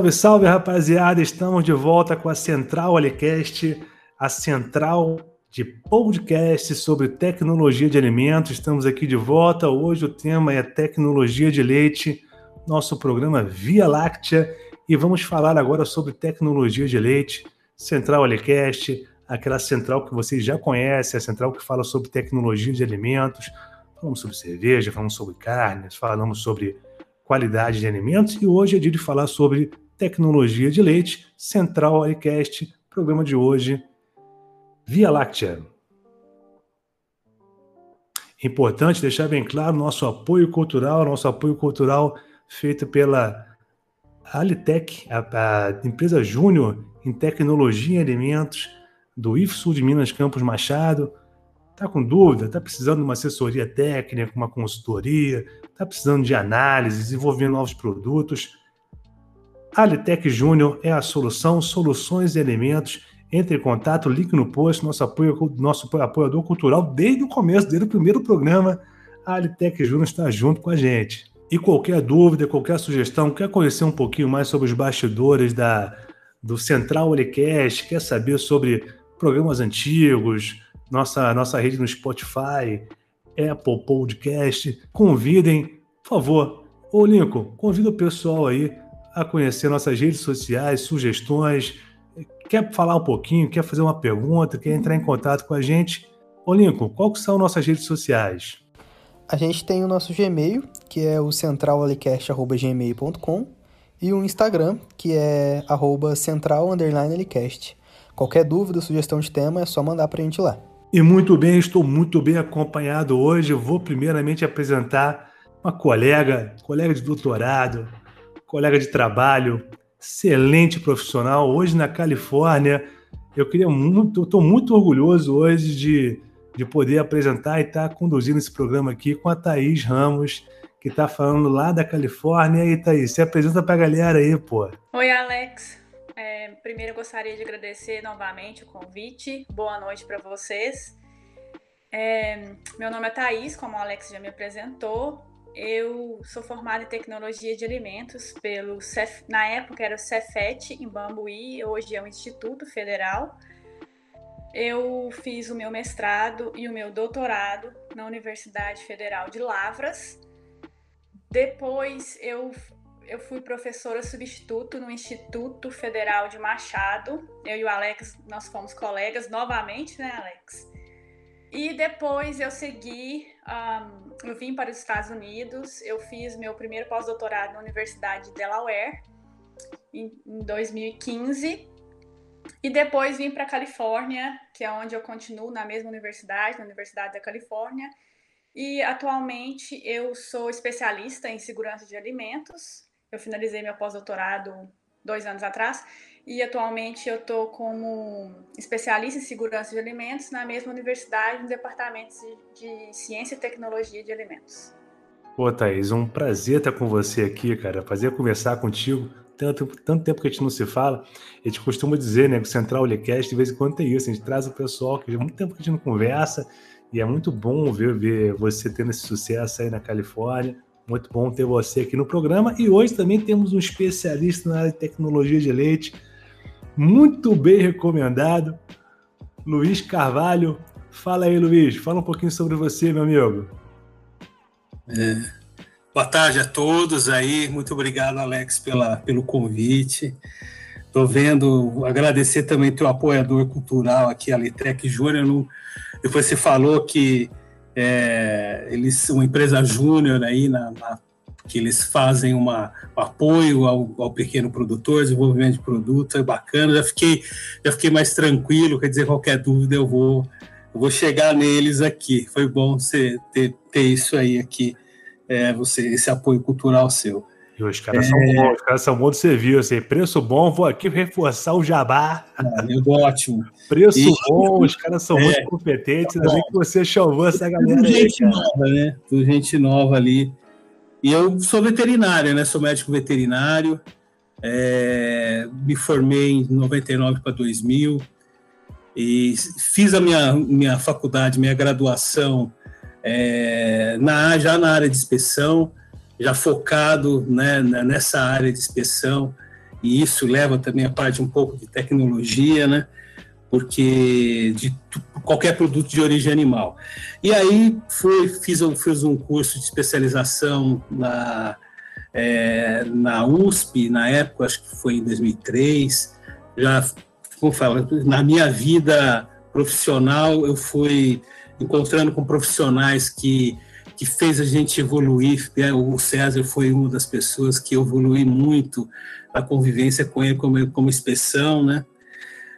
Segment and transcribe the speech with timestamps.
[0.00, 1.20] Salve, salve, rapaziada!
[1.20, 3.78] Estamos de volta com a Central Alicast,
[4.18, 5.18] a central
[5.50, 8.52] de podcast sobre tecnologia de alimentos.
[8.52, 9.68] Estamos aqui de volta.
[9.68, 12.22] Hoje o tema é tecnologia de leite,
[12.66, 14.50] nosso programa Via Láctea,
[14.88, 17.44] e vamos falar agora sobre tecnologia de leite,
[17.76, 22.82] Central Alicast, aquela central que vocês já conhecem, a central que fala sobre tecnologia de
[22.82, 23.50] alimentos.
[24.00, 26.78] Falamos sobre cerveja, falamos sobre carnes, falamos sobre
[27.22, 29.70] qualidade de alimentos e hoje é dia de falar sobre
[30.00, 33.84] tecnologia de leite, Central iCast, programa de hoje,
[34.86, 35.60] Via Láctea.
[38.42, 42.16] Importante deixar bem claro nosso apoio cultural, nosso apoio cultural
[42.48, 43.46] feito pela
[44.32, 45.18] Alitec, a,
[45.68, 48.70] a empresa júnior em tecnologia em alimentos
[49.14, 51.12] do IFSU de Minas Campos Machado.
[51.72, 52.46] Está com dúvida?
[52.46, 55.44] Está precisando de uma assessoria técnica, uma consultoria?
[55.62, 58.58] Está precisando de análise, desenvolver novos produtos?
[59.74, 63.06] Alitec Júnior é a solução, soluções e elementos.
[63.32, 67.86] Entre em contato, link no post, nosso, apoio, nosso apoiador cultural desde o começo, desde
[67.86, 68.80] o primeiro programa.
[69.24, 71.30] A Alitec Júnior está junto com a gente.
[71.50, 75.96] E qualquer dúvida, qualquer sugestão, quer conhecer um pouquinho mais sobre os bastidores da,
[76.42, 78.84] do Central Olicast, quer saber sobre
[79.18, 80.60] programas antigos,
[80.90, 82.82] nossa, nossa rede no Spotify,
[83.50, 84.80] Apple Podcast.
[84.92, 86.64] Convidem, por favor.
[86.92, 88.72] Ô, Lincoln, convida o pessoal aí
[89.14, 91.80] a conhecer nossas redes sociais, sugestões.
[92.48, 96.08] Quer falar um pouquinho, quer fazer uma pergunta, quer entrar em contato com a gente?
[96.44, 98.58] Ô, Lincoln, qual são nossas redes sociais?
[99.28, 103.46] A gente tem o nosso Gmail, que é o centralalicast.gmail.com
[104.02, 107.76] e o Instagram, que é arroba central_alicast.
[108.16, 110.58] Qualquer dúvida, sugestão de tema, é só mandar para a gente lá.
[110.92, 113.52] E muito bem, estou muito bem acompanhado hoje.
[113.52, 115.30] Eu vou primeiramente apresentar
[115.62, 117.86] uma colega, colega de doutorado,
[118.50, 119.64] colega de trabalho,
[119.98, 122.84] excelente profissional, hoje na Califórnia.
[123.36, 126.20] Eu queria muito, estou muito orgulhoso hoje de,
[126.56, 130.44] de poder apresentar e estar tá conduzindo esse programa aqui com a Thaís Ramos,
[130.80, 132.64] que está falando lá da Califórnia.
[132.64, 134.68] E Thaís, se apresenta para a galera aí, pô.
[134.94, 135.78] Oi, Alex.
[136.16, 139.46] É, primeiro, eu gostaria de agradecer novamente o convite.
[139.52, 140.98] Boa noite para vocês.
[141.92, 145.29] É, meu nome é Thaís, como o Alex já me apresentou.
[145.54, 150.88] Eu sou formada em tecnologia de alimentos pelo Cef, na época era o Cefet em
[150.88, 153.36] Bambuí, hoje é o Instituto Federal.
[154.54, 160.20] Eu fiz o meu mestrado e o meu doutorado na Universidade Federal de Lavras.
[161.30, 162.50] Depois eu
[163.10, 167.28] eu fui professora substituto no Instituto Federal de Machado.
[167.44, 170.69] Eu e o Alex, nós fomos colegas novamente, né, Alex?
[171.50, 176.88] E depois eu segui, um, eu vim para os Estados Unidos, eu fiz meu primeiro
[176.88, 179.02] pós-doutorado na Universidade de Delaware
[179.92, 181.68] em, em 2015.
[182.62, 186.64] E depois vim para a Califórnia, que é onde eu continuo na mesma universidade, na
[186.64, 187.88] Universidade da Califórnia.
[188.54, 194.70] E atualmente eu sou especialista em segurança de alimentos eu finalizei meu pós-doutorado
[195.04, 195.84] dois anos atrás
[196.30, 202.14] e atualmente eu estou como especialista em segurança de alimentos na mesma universidade, no departamento
[202.54, 204.72] de, ciência e tecnologia de alimentos.
[205.36, 207.82] Pô, Thaís, um prazer estar com você aqui, cara.
[207.82, 209.10] Prazer conversar contigo.
[209.36, 211.02] Tanto, tanto tempo que a gente não se fala.
[211.44, 214.08] A gente costuma dizer, né, que o Central Olecast, de vez em quando tem isso.
[214.08, 216.46] A gente traz o pessoal, que há muito tempo que a gente não conversa.
[216.92, 220.56] E é muito bom ver, ver você tendo esse sucesso aí na Califórnia.
[220.86, 222.54] Muito bom ter você aqui no programa.
[222.56, 225.92] E hoje também temos um especialista na área de tecnologia de leite,
[226.80, 228.58] muito bem recomendado,
[229.46, 230.58] Luiz Carvalho.
[230.90, 231.76] Fala aí, Luiz.
[231.76, 233.46] Fala um pouquinho sobre você, meu amigo.
[234.88, 235.16] É.
[235.92, 237.50] Boa tarde a todos aí.
[237.50, 240.16] Muito obrigado, Alex, pela, pelo convite.
[240.86, 245.46] Estou vendo, agradecer também teu apoiador cultural aqui, a Litec Júnior.
[246.02, 247.30] Depois você falou que
[247.76, 250.98] é, eles são uma empresa júnior aí na, na,
[251.50, 256.76] que eles fazem uma, um apoio ao, ao, pequeno produtor, desenvolvimento de produto, é bacana.
[256.76, 257.24] Já fiquei,
[257.64, 258.78] já fiquei mais tranquilo.
[258.78, 260.24] Quer dizer, qualquer dúvida eu vou,
[260.72, 262.24] eu vou chegar neles aqui.
[262.32, 264.76] Foi bom você ter, ter isso aí aqui,
[265.28, 267.26] é, você esse apoio cultural seu.
[267.58, 268.08] E os caras é...
[268.08, 269.58] são bons, os caras são bons de serviço.
[269.58, 272.24] Assim, preço bom, vou aqui reforçar o jabá.
[272.38, 273.44] Ah, ótimo.
[273.68, 274.14] Preço e...
[274.28, 276.16] bom, os caras são é, muito competentes.
[276.16, 277.76] Ainda bem que você chamou essa galera.
[277.76, 278.96] Tudo gente aí, nova, né?
[279.08, 280.32] Tudo gente nova ali.
[281.02, 282.44] E eu sou veterinário, né?
[282.44, 283.80] Sou médico veterinário.
[284.42, 285.46] É...
[285.66, 288.00] me formei em 99 para 2000
[288.96, 292.52] e fiz a minha, minha faculdade, minha graduação
[293.02, 295.72] é, na, já na área de inspeção
[296.20, 299.34] já focado né, nessa área de inspeção.
[299.82, 302.86] e isso leva também a parte um pouco de tecnologia, né?
[303.50, 304.70] Porque de
[305.24, 306.76] qualquer produto de origem animal.
[307.22, 311.56] E aí fui, fiz, fiz um curso de especialização na,
[312.12, 316.18] é, na USP, na época, acho que foi em 2003.
[316.56, 316.84] Já,
[317.38, 321.22] como fala, na minha vida profissional, eu fui
[321.58, 323.58] encontrando com profissionais que
[324.00, 325.52] que fez a gente evoluir.
[325.54, 325.70] Né?
[325.74, 328.88] O César foi uma das pessoas que evolui muito
[329.30, 331.84] a convivência com ele como, como inspeção, né?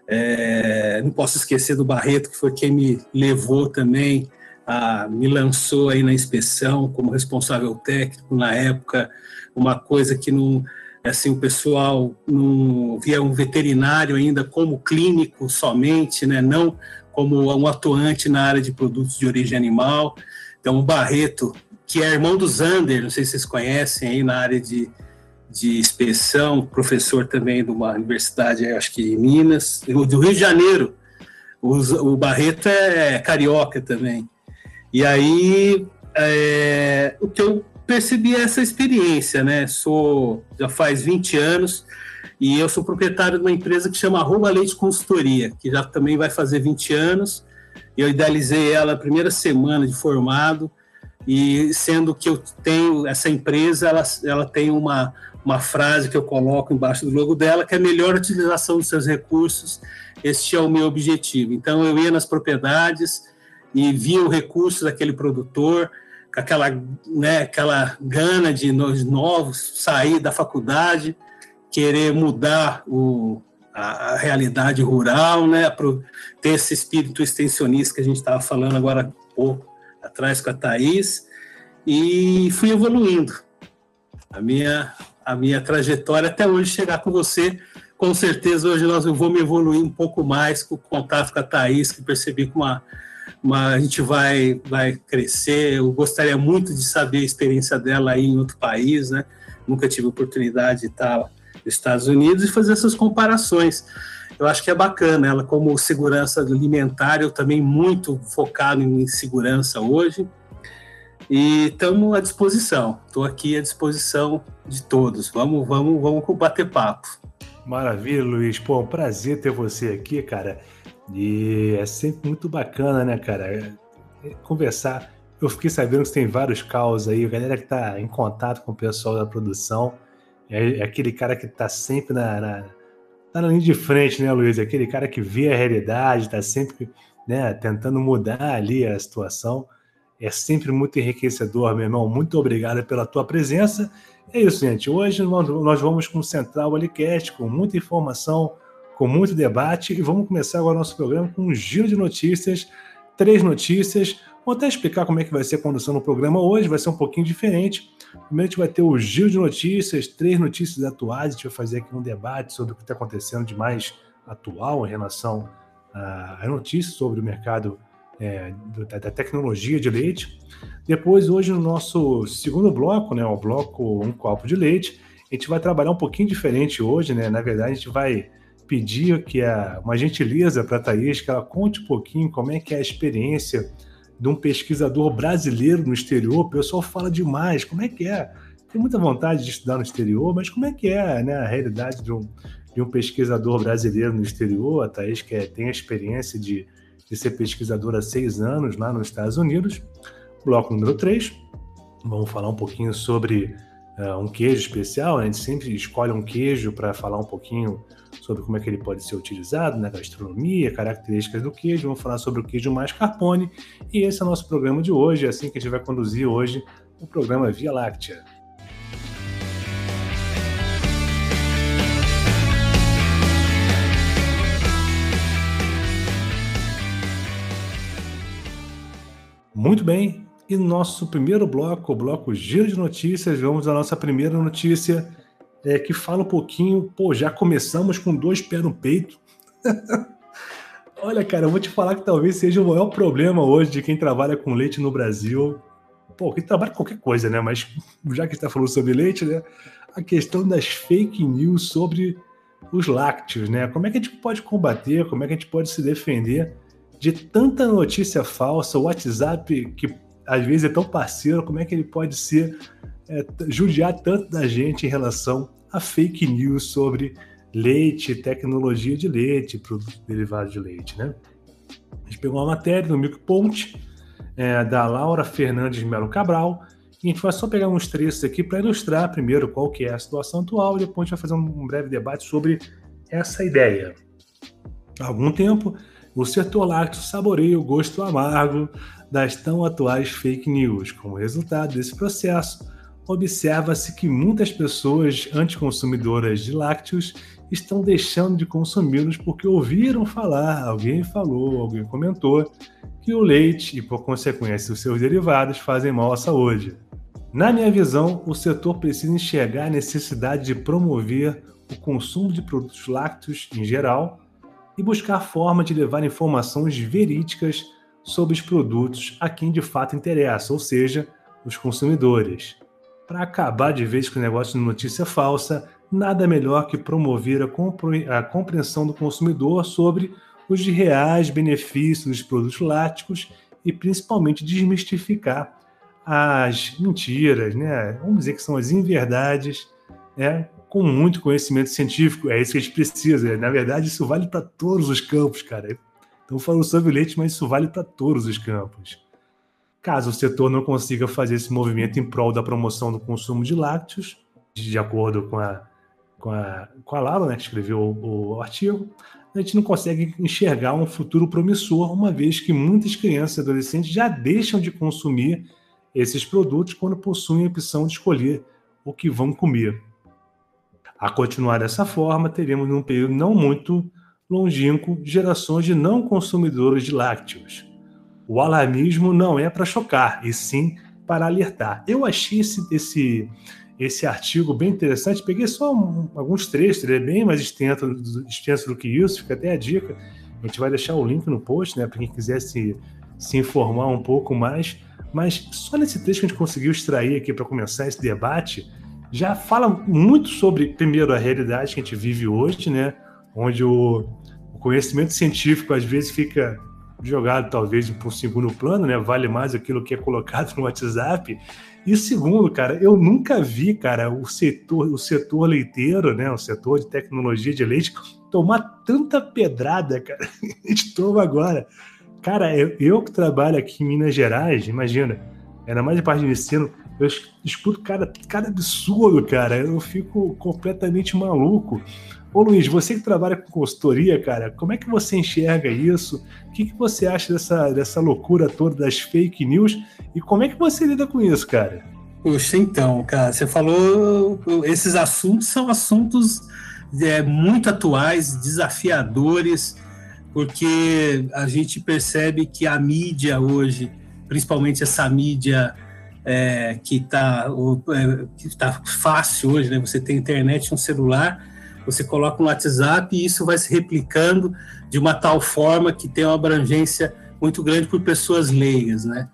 [0.07, 4.29] É, não posso esquecer do Barreto, que foi quem me levou também,
[4.67, 9.11] a, me lançou aí na inspeção como responsável técnico na época,
[9.55, 10.65] uma coisa que não,
[11.05, 16.41] assim, o pessoal não via um veterinário ainda como clínico somente, né?
[16.41, 16.77] Não
[17.13, 20.17] como um atuante na área de produtos de origem animal.
[20.61, 21.55] Então, o Barreto,
[21.87, 24.91] que é irmão do Zander, não sei se vocês conhecem aí na área de,
[25.53, 30.95] de inspeção, professor também de uma universidade, acho que em Minas, do Rio de Janeiro.
[31.61, 34.29] O, Barreto é carioca também.
[34.93, 39.67] E aí, é, o que eu percebi é essa experiência, né?
[39.67, 41.85] Sou, já faz 20 anos,
[42.41, 46.17] e eu sou proprietário de uma empresa que chama Arroba Leite Consultoria, que já também
[46.17, 47.45] vai fazer 20 anos,
[47.97, 50.71] eu idealizei ela a primeira semana de formado,
[51.27, 56.23] e sendo que eu tenho essa empresa, ela, ela tem uma, uma frase que eu
[56.23, 59.81] coloco embaixo do logo dela, que é a melhor utilização dos seus recursos.
[60.23, 61.53] Este é o meu objetivo.
[61.53, 63.25] Então, eu ia nas propriedades
[63.75, 65.91] e via o recurso daquele produtor,
[66.33, 66.71] com aquela,
[67.07, 71.17] né, aquela gana de nós novos sair da faculdade,
[71.71, 73.43] querer mudar o,
[73.75, 75.71] a, a, realidade rural, né,
[76.41, 79.67] ter esse espírito extensionista que a gente estava falando agora há pouco
[80.03, 81.27] atrás com a Thaís,
[81.87, 83.35] e fui evoluindo.
[84.31, 84.93] A minha,
[85.25, 87.59] a minha trajetória até hoje chegar com você,
[87.97, 91.39] com certeza hoje nós, eu vou me evoluir um pouco mais com o contato com
[91.39, 92.83] a Thaís, que percebi que uma,
[93.43, 95.75] uma, a gente vai, vai crescer.
[95.75, 99.25] Eu gostaria muito de saber a experiência dela aí em outro país, né?
[99.69, 101.31] Nunca tive oportunidade de estar
[101.65, 103.85] Estados Unidos e fazer essas comparações.
[104.39, 109.81] Eu acho que é bacana, ela como segurança alimentar, eu também muito focado em segurança
[109.81, 110.29] hoje,
[111.31, 117.09] e estamos à disposição, estou aqui à disposição de todos, vamos, vamos, vamos bater papo.
[117.65, 120.61] Maravilha, Luiz, pô, um prazer ter você aqui, cara,
[121.13, 123.77] e é sempre muito bacana, né, cara,
[124.43, 128.65] conversar, eu fiquei sabendo que tem vários caos aí, a galera que está em contato
[128.65, 129.95] com o pessoal da produção,
[130.49, 132.65] é, é aquele cara que está sempre na, na,
[133.33, 134.59] tá na linha de frente, né, Luiz?
[134.59, 136.91] É aquele cara que vê a realidade, está sempre
[137.27, 139.67] né, tentando mudar ali a situação.
[140.23, 142.09] É sempre muito enriquecedor, meu irmão.
[142.09, 143.91] Muito obrigado pela tua presença.
[144.33, 144.89] É isso, gente.
[144.89, 148.53] Hoje nós vamos com o Central Alicast, com muita informação,
[148.97, 152.69] com muito debate, e vamos começar agora nosso programa com um giro de notícias,
[153.17, 154.21] três notícias.
[154.47, 156.91] Vou até explicar como é que vai ser a condução do programa hoje, vai ser
[156.91, 157.91] um pouquinho diferente.
[158.29, 161.53] Primeiro a gente vai ter o giro de notícias, três notícias atuais, a gente vai
[161.53, 163.93] fazer aqui um debate sobre o que está acontecendo de mais
[164.25, 165.49] atual em relação
[165.93, 167.77] a notícias sobre o mercado
[168.23, 168.55] é,
[169.01, 170.39] da, tecnologia de leite.
[170.87, 175.01] Depois, hoje, no nosso segundo bloco, né, o bloco Um Copo de Leite,
[175.31, 177.29] a gente vai trabalhar um pouquinho diferente hoje, né?
[177.29, 178.31] Na verdade, a gente vai
[178.69, 182.61] pedir que a, uma gentileza para a Thaís, que ela conte um pouquinho como é
[182.61, 183.73] que é a experiência
[184.21, 186.47] de um pesquisador brasileiro no exterior.
[186.47, 187.65] O pessoal fala demais.
[187.65, 188.33] Como é que é?
[188.71, 192.03] Tem muita vontade de estudar no exterior, mas como é que é né, a realidade
[192.05, 192.21] de um,
[192.73, 194.85] de um pesquisador brasileiro no exterior?
[194.85, 196.67] A Thaís que é, tem a experiência de,
[197.13, 199.83] de ser pesquisador há seis anos lá nos Estados Unidos.
[200.47, 201.31] Bloco número 3,
[202.03, 203.55] vamos falar um pouquinho sobre
[203.99, 205.19] uh, um queijo especial.
[205.19, 205.25] Né?
[205.25, 207.85] A gente sempre escolhe um queijo para falar um pouquinho
[208.23, 212.17] sobre como é que ele pode ser utilizado na gastronomia, características do queijo, vamos falar
[212.17, 213.51] sobre o queijo mascarpone,
[213.93, 216.27] e esse é o nosso programa de hoje, é assim que a gente vai conduzir
[216.27, 216.65] hoje
[216.99, 218.25] o programa Via Láctea.
[229.63, 234.37] Muito bem, e nosso primeiro bloco, o bloco Giro de Notícias, vamos à nossa primeira
[234.37, 235.09] notícia
[235.65, 239.21] é, que fala um pouquinho, pô, já começamos com dois pés no peito.
[241.01, 243.97] Olha, cara, eu vou te falar que talvez seja o maior problema hoje de quem
[243.97, 245.61] trabalha com leite no Brasil.
[246.17, 247.41] Pô, quem trabalha com qualquer coisa, né?
[247.41, 247.69] Mas
[248.11, 249.45] já que está falando sobre leite, né?
[249.95, 252.19] A questão das fake news sobre
[252.73, 253.69] os lácteos, né?
[253.69, 255.09] Como é que a gente pode combater?
[255.09, 256.53] Como é que a gente pode se defender
[257.03, 258.79] de tanta notícia falsa?
[258.79, 259.93] O WhatsApp, que
[260.25, 262.57] às vezes é tão parceiro, como é que ele pode ser
[263.09, 267.15] é, judiar tanto da gente em relação a fake news sobre
[267.53, 271.13] leite, tecnologia de leite, produtos derivados de leite, né?
[271.91, 273.77] A gente pegou uma matéria no Milk Ponte,
[274.37, 276.63] é, da Laura Fernandes Melo Cabral,
[277.03, 279.93] e a gente vai só pegar uns trechos aqui para ilustrar primeiro qual que é
[279.93, 282.61] a situação atual, e depois a gente vai fazer um breve debate sobre
[283.11, 283.93] essa ideia.
[285.01, 285.77] Há algum tempo,
[286.15, 288.69] o setor lácteo saboreia o gosto amargo
[289.11, 290.93] das tão atuais fake news.
[290.93, 292.71] Como resultado desse processo,
[293.07, 297.15] observa-se que muitas pessoas anticonsumidoras de lácteos
[297.51, 302.51] estão deixando de consumi-los porque ouviram falar, alguém falou, alguém comentou
[303.03, 306.77] que o leite e, por consequência, os seus derivados fazem mal à saúde.
[307.33, 312.87] Na minha visão, o setor precisa enxergar a necessidade de promover o consumo de produtos
[312.87, 314.22] lácteos em geral
[314.77, 317.65] e buscar forma de levar informações verídicas
[318.03, 321.09] sobre os produtos a quem de fato interessa, ou seja,
[321.45, 322.57] os consumidores.
[323.07, 328.19] Para acabar de vez com o negócio de notícia falsa, nada melhor que promover a,
[328.19, 330.15] a compreensão do consumidor sobre
[330.49, 333.33] os reais benefícios dos produtos lácticos
[333.65, 335.59] e principalmente desmistificar
[336.05, 337.93] as mentiras, né?
[338.01, 339.69] Vamos dizer que são as inverdades,
[340.17, 340.49] né?
[340.73, 343.37] Com muito conhecimento científico, é isso que a gente precisa.
[343.37, 345.79] Na verdade, isso vale para todos os campos, cara.
[346.25, 348.99] Então, falando sobre leite, mas isso vale para todos os campos.
[349.83, 353.55] Caso o setor não consiga fazer esse movimento em prol da promoção do consumo de
[353.55, 354.17] lácteos,
[354.55, 355.63] de acordo com a
[356.19, 358.89] com a, com a Laura, né, que escreveu o, o artigo,
[359.35, 363.91] a gente não consegue enxergar um futuro promissor, uma vez que muitas crianças e adolescentes
[363.91, 365.51] já deixam de consumir
[365.95, 368.43] esses produtos quando possuem a opção de escolher
[368.85, 369.92] o que vão comer.
[371.03, 373.91] A continuar dessa forma, teremos num período não muito
[374.31, 377.69] longínquo gerações de não consumidores de lácteos.
[378.29, 381.85] O alarmismo não é para chocar, e sim para alertar.
[381.89, 383.29] Eu achei esse, esse
[383.81, 385.25] esse artigo bem interessante.
[385.25, 387.85] Peguei só um, alguns trechos, ele é bem mais extenso,
[388.29, 389.97] extenso do que isso, fica até a dica.
[390.41, 392.77] A gente vai deixar o link no post, né, para quem quiser se,
[393.19, 394.79] se informar um pouco mais.
[395.13, 398.71] Mas só nesse trecho que a gente conseguiu extrair aqui para começar esse debate,
[399.13, 402.95] já fala muito sobre, primeiro, a realidade que a gente vive hoje, né,
[403.37, 404.09] onde o,
[404.55, 406.59] o conhecimento científico às vezes fica
[407.03, 408.97] jogado talvez para um segundo plano, né?
[408.97, 411.37] Vale mais aquilo que é colocado no WhatsApp.
[411.85, 416.79] E segundo, cara, eu nunca vi, cara, o setor, o setor leiteiro, né, o setor
[416.79, 417.93] de tecnologia de leite
[418.31, 420.29] tomar tanta pedrada, cara.
[420.65, 421.67] A gente toma agora.
[422.23, 425.21] Cara, eu, eu que trabalho aqui em Minas Gerais, imagina,
[425.67, 427.09] era mais de parte de ensino, eu
[427.45, 429.57] escuto cada, cada absurdo, cara.
[429.57, 431.81] Eu fico completamente maluco.
[432.33, 436.25] Ô Luiz, você que trabalha com consultoria, cara, como é que você enxerga isso?
[436.49, 439.77] O que, que você acha dessa, dessa loucura toda das fake news?
[440.15, 441.85] E como é que você lida com isso, cara?
[442.23, 444.41] Puxa, então, cara, você falou.
[444.65, 446.41] Esses assuntos são assuntos
[447.01, 449.77] é, muito atuais, desafiadores,
[450.33, 453.91] porque a gente percebe que a mídia hoje,
[454.33, 455.75] principalmente essa mídia
[456.25, 457.47] é, que está
[457.95, 459.79] é, tá fácil hoje, né?
[459.79, 461.45] Você tem internet, um celular,
[461.85, 464.55] você coloca um WhatsApp e isso vai se replicando
[464.89, 469.29] de uma tal forma que tem uma abrangência muito grande por pessoas leigas, né?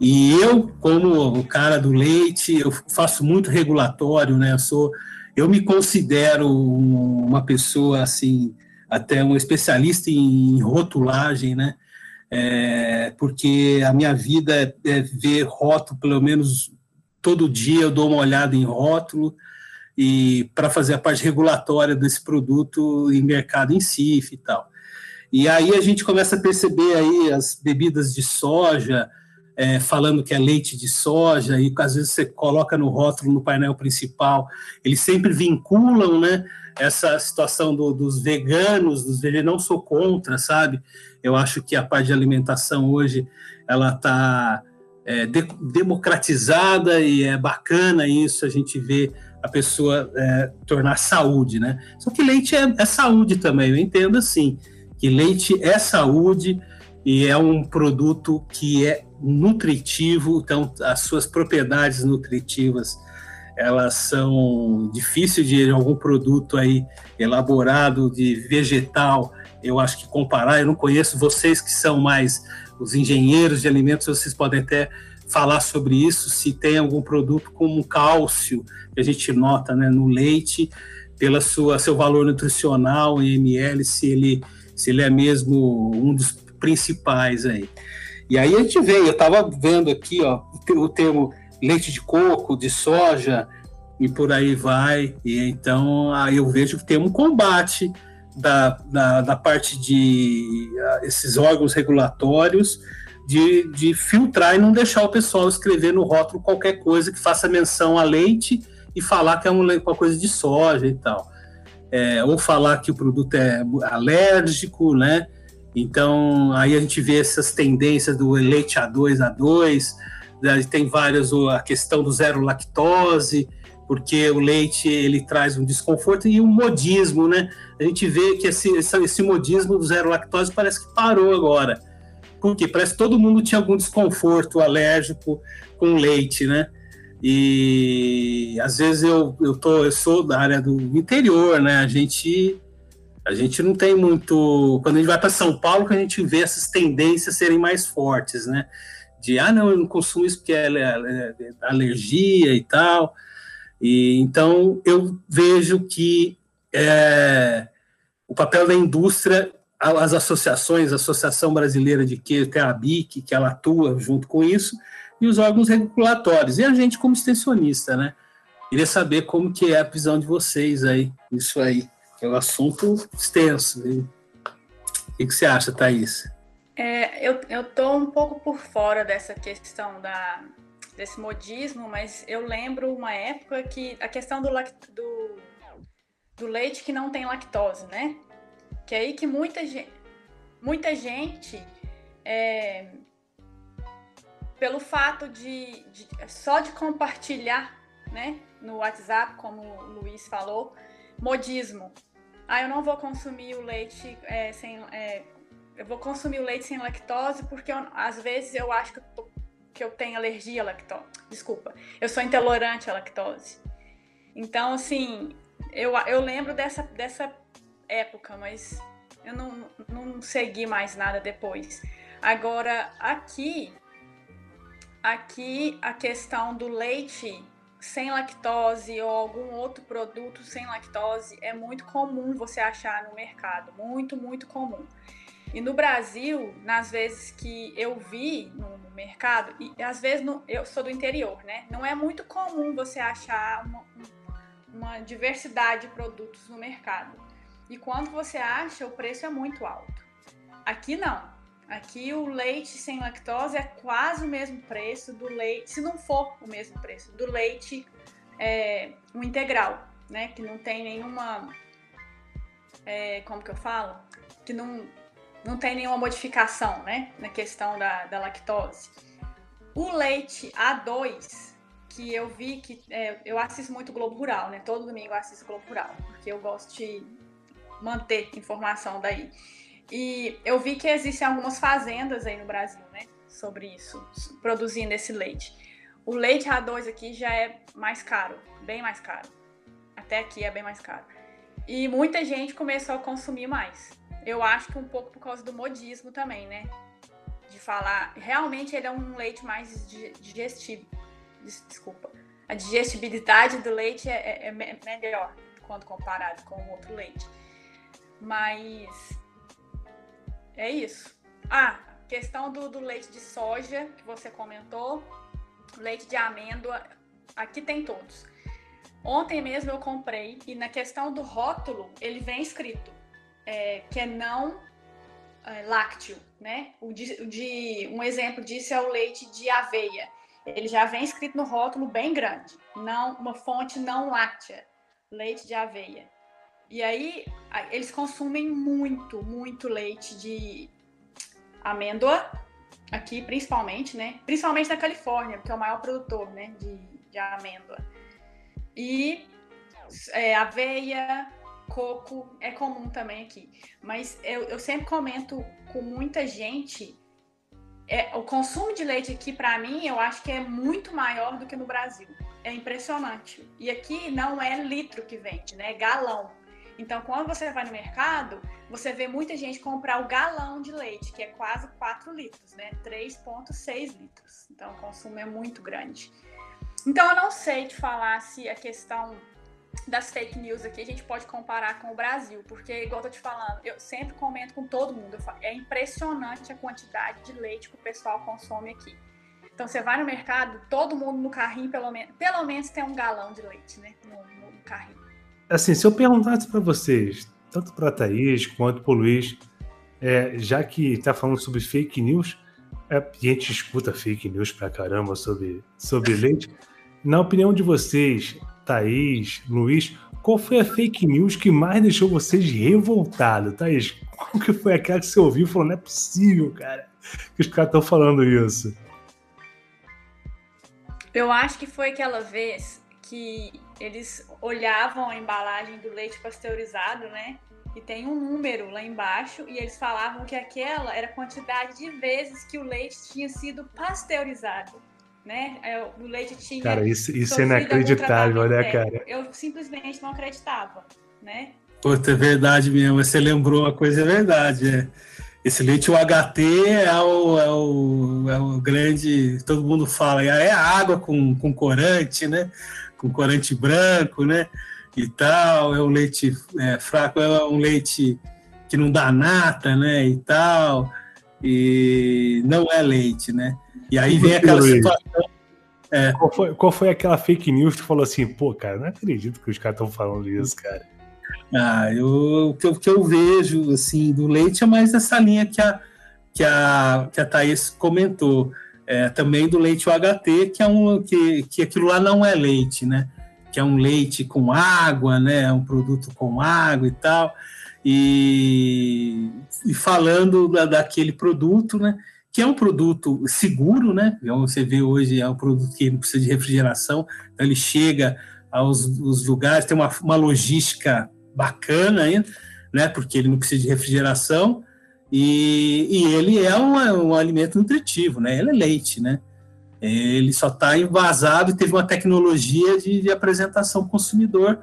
[0.00, 4.52] E eu, como o cara do leite, eu faço muito regulatório, né?
[4.52, 4.90] Eu sou,
[5.36, 8.52] eu me considero uma pessoa assim,
[8.90, 11.76] até um especialista em rotulagem, né?
[12.30, 16.70] É, porque a minha vida é, é ver rótulo, pelo menos
[17.22, 19.34] todo dia eu dou uma olhada em rótulo
[19.96, 24.70] e para fazer a parte regulatória desse produto em mercado em si e tal.
[25.32, 29.10] E aí a gente começa a perceber aí as bebidas de soja,
[29.58, 33.42] é, falando que é leite de soja, e às vezes você coloca no rótulo, no
[33.42, 34.46] painel principal,
[34.84, 36.44] eles sempre vinculam, né,
[36.78, 40.80] essa situação do, dos veganos, dos veganos, não sou contra, sabe?
[41.24, 43.26] Eu acho que a parte de alimentação hoje,
[43.66, 44.62] ela está
[45.04, 49.10] é, de, democratizada e é bacana isso, a gente vê
[49.42, 51.80] a pessoa é, tornar saúde, né?
[51.98, 54.56] Só que leite é, é, saúde também, eu entendo assim,
[54.96, 56.60] que leite é saúde
[57.04, 62.98] e é um produto que é nutritivo, então as suas propriedades nutritivas
[63.58, 66.86] elas são difíceis de algum produto aí
[67.18, 69.32] elaborado de vegetal,
[69.62, 72.40] eu acho que comparar, eu não conheço vocês que são mais
[72.78, 74.88] os engenheiros de alimentos, vocês podem até
[75.26, 80.06] falar sobre isso, se tem algum produto como cálcio, que a gente nota né, no
[80.06, 80.70] leite,
[81.18, 84.40] pela sua seu valor nutricional em ml, se ele,
[84.76, 87.68] se ele é mesmo um dos principais aí.
[88.28, 91.32] E aí a gente vê, eu estava vendo aqui ó, o termo
[91.62, 93.48] leite de coco, de soja,
[93.98, 95.16] e por aí vai.
[95.24, 97.92] E então aí eu vejo que tem um combate
[98.36, 102.80] da, da, da parte de uh, esses órgãos regulatórios
[103.26, 107.48] de, de filtrar e não deixar o pessoal escrever no rótulo qualquer coisa que faça
[107.48, 108.62] menção a leite
[108.94, 111.30] e falar que é uma coisa de soja e tal.
[111.90, 115.26] É, ou falar que o produto é alérgico, né?
[115.74, 119.94] Então, aí a gente vê essas tendências do leite A2, A2,
[120.42, 120.62] né?
[120.68, 123.48] tem várias, a questão do zero lactose,
[123.86, 127.50] porque o leite ele traz um desconforto e um modismo, né?
[127.80, 131.80] A gente vê que esse, esse modismo do zero lactose parece que parou agora.
[132.38, 135.40] Porque parece que todo mundo tinha algum desconforto alérgico
[135.78, 136.68] com leite, né?
[137.22, 141.78] E às vezes eu, eu, tô, eu sou da área do interior, né?
[141.78, 142.60] A gente,
[143.28, 144.80] a gente não tem muito.
[144.82, 147.86] Quando a gente vai para São Paulo, que a gente vê essas tendências serem mais
[147.86, 148.66] fortes, né?
[149.20, 153.14] De ah, não, eu não consumo isso porque é, é, é alergia e tal.
[153.78, 156.38] E, então, eu vejo que
[156.72, 157.68] é,
[158.26, 163.20] o papel da indústria, as associações, a Associação Brasileira de Queijo, que é a BIC,
[163.20, 164.74] que ela atua junto com isso,
[165.20, 168.14] e os órgãos regulatórios, e a gente como extensionista, né?
[168.70, 171.88] Queria saber como que é a visão de vocês aí, isso aí.
[172.20, 173.80] É um assunto extenso.
[173.80, 176.30] O que, você acha, Thaís?
[176.76, 180.44] É, eu, eu tô um pouco por fora dessa questão da,
[180.96, 184.48] desse modismo, mas eu lembro uma época que a questão do,
[184.92, 185.36] do,
[186.36, 188.16] do leite que não tem lactose, né?
[188.86, 189.92] Que é aí que muita gente,
[190.60, 191.62] muita gente
[192.24, 192.88] é,
[194.58, 197.78] pelo fato de, de, só de compartilhar,
[198.10, 200.74] né, no WhatsApp, como o Luiz falou,
[201.18, 201.92] modismo.
[202.48, 205.22] Ah, eu não vou consumir o leite é, sem, é,
[205.76, 209.04] eu vou consumir o leite sem lactose porque eu, às vezes eu acho que eu
[209.14, 209.28] tô
[209.74, 211.04] que eu tenho alergia à lactose.
[211.30, 213.60] Desculpa, eu sou intolerante à lactose.
[214.34, 215.36] Então, assim,
[215.72, 217.32] eu, eu lembro dessa, dessa
[217.88, 218.76] época, mas
[219.24, 221.80] eu não, não segui mais nada depois.
[222.20, 223.72] Agora, aqui,
[225.00, 227.40] aqui a questão do leite
[227.80, 233.72] sem lactose ou algum outro produto sem lactose é muito comum você achar no mercado,
[233.72, 234.86] muito, muito comum.
[235.54, 240.66] E no Brasil, nas vezes que eu vi no, mercado, e às vezes no, eu
[240.66, 241.66] sou do interior, né?
[241.70, 243.84] Não é muito comum você achar uma,
[244.74, 247.16] uma diversidade de produtos no mercado.
[247.70, 250.04] E quando você acha, o preço é muito alto.
[250.66, 251.37] Aqui não.
[251.68, 256.34] Aqui o leite sem lactose é quase o mesmo preço do leite, se não for
[256.40, 257.86] o mesmo preço, do leite
[258.38, 260.28] é, integral, né?
[260.28, 261.54] Que não tem nenhuma.
[262.86, 263.98] É, como que eu falo?
[264.46, 264.88] Que não,
[265.44, 268.88] não tem nenhuma modificação, né, na questão da, da lactose.
[269.74, 271.52] O leite A2,
[271.90, 274.60] que eu vi que é, eu assisto muito Globo Rural, né?
[274.64, 277.02] Todo domingo eu assisto Globo Rural, porque eu gosto de
[277.82, 279.30] manter informação daí.
[279.90, 283.98] E eu vi que existem algumas fazendas aí no Brasil, né, sobre isso,
[284.42, 285.56] produzindo esse leite.
[286.04, 289.28] O leite A2 aqui já é mais caro, bem mais caro.
[289.96, 291.04] Até aqui é bem mais caro.
[291.66, 293.90] E muita gente começou a consumir mais.
[294.24, 296.64] Eu acho que um pouco por causa do modismo também, né?
[297.50, 299.86] De falar, realmente ele é um leite mais
[300.20, 300.86] digestivo.
[301.42, 302.10] Desculpa.
[302.48, 305.34] A digestibilidade do leite é, é, é melhor
[305.66, 307.26] quando comparado com outro leite.
[308.20, 309.17] Mas
[310.58, 311.16] é isso.
[311.48, 315.02] Ah, questão do, do leite de soja que você comentou,
[315.76, 316.82] leite de amêndoa,
[317.34, 318.26] aqui tem todos.
[319.04, 322.90] Ontem mesmo eu comprei e na questão do rótulo ele vem escrito
[323.46, 324.60] é, que é não
[325.44, 326.74] é, lácteo, né?
[326.80, 330.08] O de, de, um exemplo disso é o leite de aveia.
[330.44, 334.66] Ele já vem escrito no rótulo bem grande, não uma fonte não láctea,
[335.10, 336.08] leite de aveia.
[336.70, 337.24] E aí
[337.70, 340.68] eles consumem muito, muito leite de
[341.62, 342.30] amêndoa
[342.90, 344.20] aqui, principalmente, né?
[344.26, 346.76] Principalmente na Califórnia, porque é o maior produtor, né, de,
[347.10, 347.78] de amêndoa.
[348.76, 349.26] E
[350.12, 351.30] é, aveia,
[351.68, 353.50] coco é comum também aqui.
[353.82, 356.98] Mas eu, eu sempre comento com muita gente.
[357.86, 361.46] É, o consumo de leite aqui, para mim, eu acho que é muito maior do
[361.46, 362.08] que no Brasil.
[362.44, 363.46] É impressionante.
[363.58, 365.72] E aqui não é litro que vende, né?
[365.72, 366.30] É galão.
[366.78, 371.12] Então, quando você vai no mercado, você vê muita gente comprar o galão de leite,
[371.12, 372.70] que é quase 4 litros, né?
[372.84, 374.46] 3,6 litros.
[374.50, 376.12] Então, o consumo é muito grande.
[376.86, 379.16] Então, eu não sei te falar se a questão
[379.86, 383.10] das fake news aqui a gente pode comparar com o Brasil, porque, igual eu tô
[383.10, 387.68] te falando, eu sempre comento com todo mundo, falo, é impressionante a quantidade de leite
[387.68, 388.96] que o pessoal consome aqui.
[389.52, 392.94] Então você vai no mercado, todo mundo no carrinho, pelo menos, pelo menos tem um
[392.94, 393.94] galão de leite, né?
[394.04, 395.07] No, no carrinho.
[395.50, 399.36] Assim, se eu perguntasse para vocês, tanto para a Thaís quanto para o Luiz,
[400.00, 402.38] é, já que está falando sobre fake news,
[402.90, 406.50] é, a gente escuta fake news pra caramba sobre, sobre leite.
[407.02, 412.44] Na opinião de vocês, Thaís, Luiz, qual foi a fake news que mais deixou vocês
[412.50, 413.54] revoltados?
[413.54, 416.86] Thaís, qual que foi aquela que você ouviu e falou, não é possível, cara,
[417.34, 418.76] que os caras estão falando isso?
[421.14, 427.38] Eu acho que foi aquela vez que eles olhavam a embalagem do leite pasteurizado, né?
[427.76, 431.90] E tem um número lá embaixo e eles falavam que aquela era a quantidade de
[431.90, 434.72] vezes que o leite tinha sido pasteurizado.
[435.24, 435.58] Né?
[435.62, 436.62] É, o leite tinha.
[436.62, 439.02] Cara, isso, isso é inacreditável, né, cara?
[439.06, 440.86] Eu simplesmente não acreditava,
[441.22, 441.50] né?
[441.82, 442.96] Puta, é verdade mesmo.
[442.96, 444.68] Você lembrou uma coisa, é verdade.
[444.68, 444.86] É.
[445.44, 449.38] Esse leite UHT é o, é, o, é o grande.
[449.44, 452.50] Todo mundo fala, é água com, com corante, né?
[452.98, 454.46] Com corante branco, né?
[454.96, 455.74] E tal.
[455.74, 458.18] É um leite é, fraco, é um leite
[458.68, 460.06] que não dá nata, né?
[460.06, 460.92] E tal.
[461.42, 463.56] E não é leite, né?
[463.90, 465.28] E aí vem aquela situação.
[465.90, 466.12] É.
[466.12, 469.50] Qual, foi, qual foi aquela fake news que falou assim, pô, cara, não acredito que
[469.50, 470.82] os caras estão falando isso, cara.
[471.54, 475.46] Ah, eu, o, que eu, que eu vejo assim, do leite é mais essa linha
[475.46, 475.80] que a,
[476.34, 478.52] que a, que a Thaís comentou.
[478.90, 482.86] É, também do leite UHT, que é um que, que aquilo lá não é leite,
[482.86, 483.06] né?
[483.52, 485.42] Que é um leite com água, né?
[485.42, 487.34] É um produto com água e tal.
[487.84, 489.30] E,
[489.66, 491.98] e falando da, daquele produto, né?
[492.32, 494.16] Que é um produto seguro, né?
[494.22, 498.16] Você vê hoje é um produto que não precisa de refrigeração, então ele chega
[498.50, 502.26] aos, aos lugares, tem uma, uma logística bacana ainda,
[502.72, 502.88] né?
[502.88, 504.64] Porque ele não precisa de refrigeração
[505.10, 508.38] e, e ele é um, um, alimento nutritivo, né?
[508.38, 509.20] Ele é leite, né?
[509.80, 514.58] Ele só está envasado e teve uma tecnologia de, de apresentação consumidor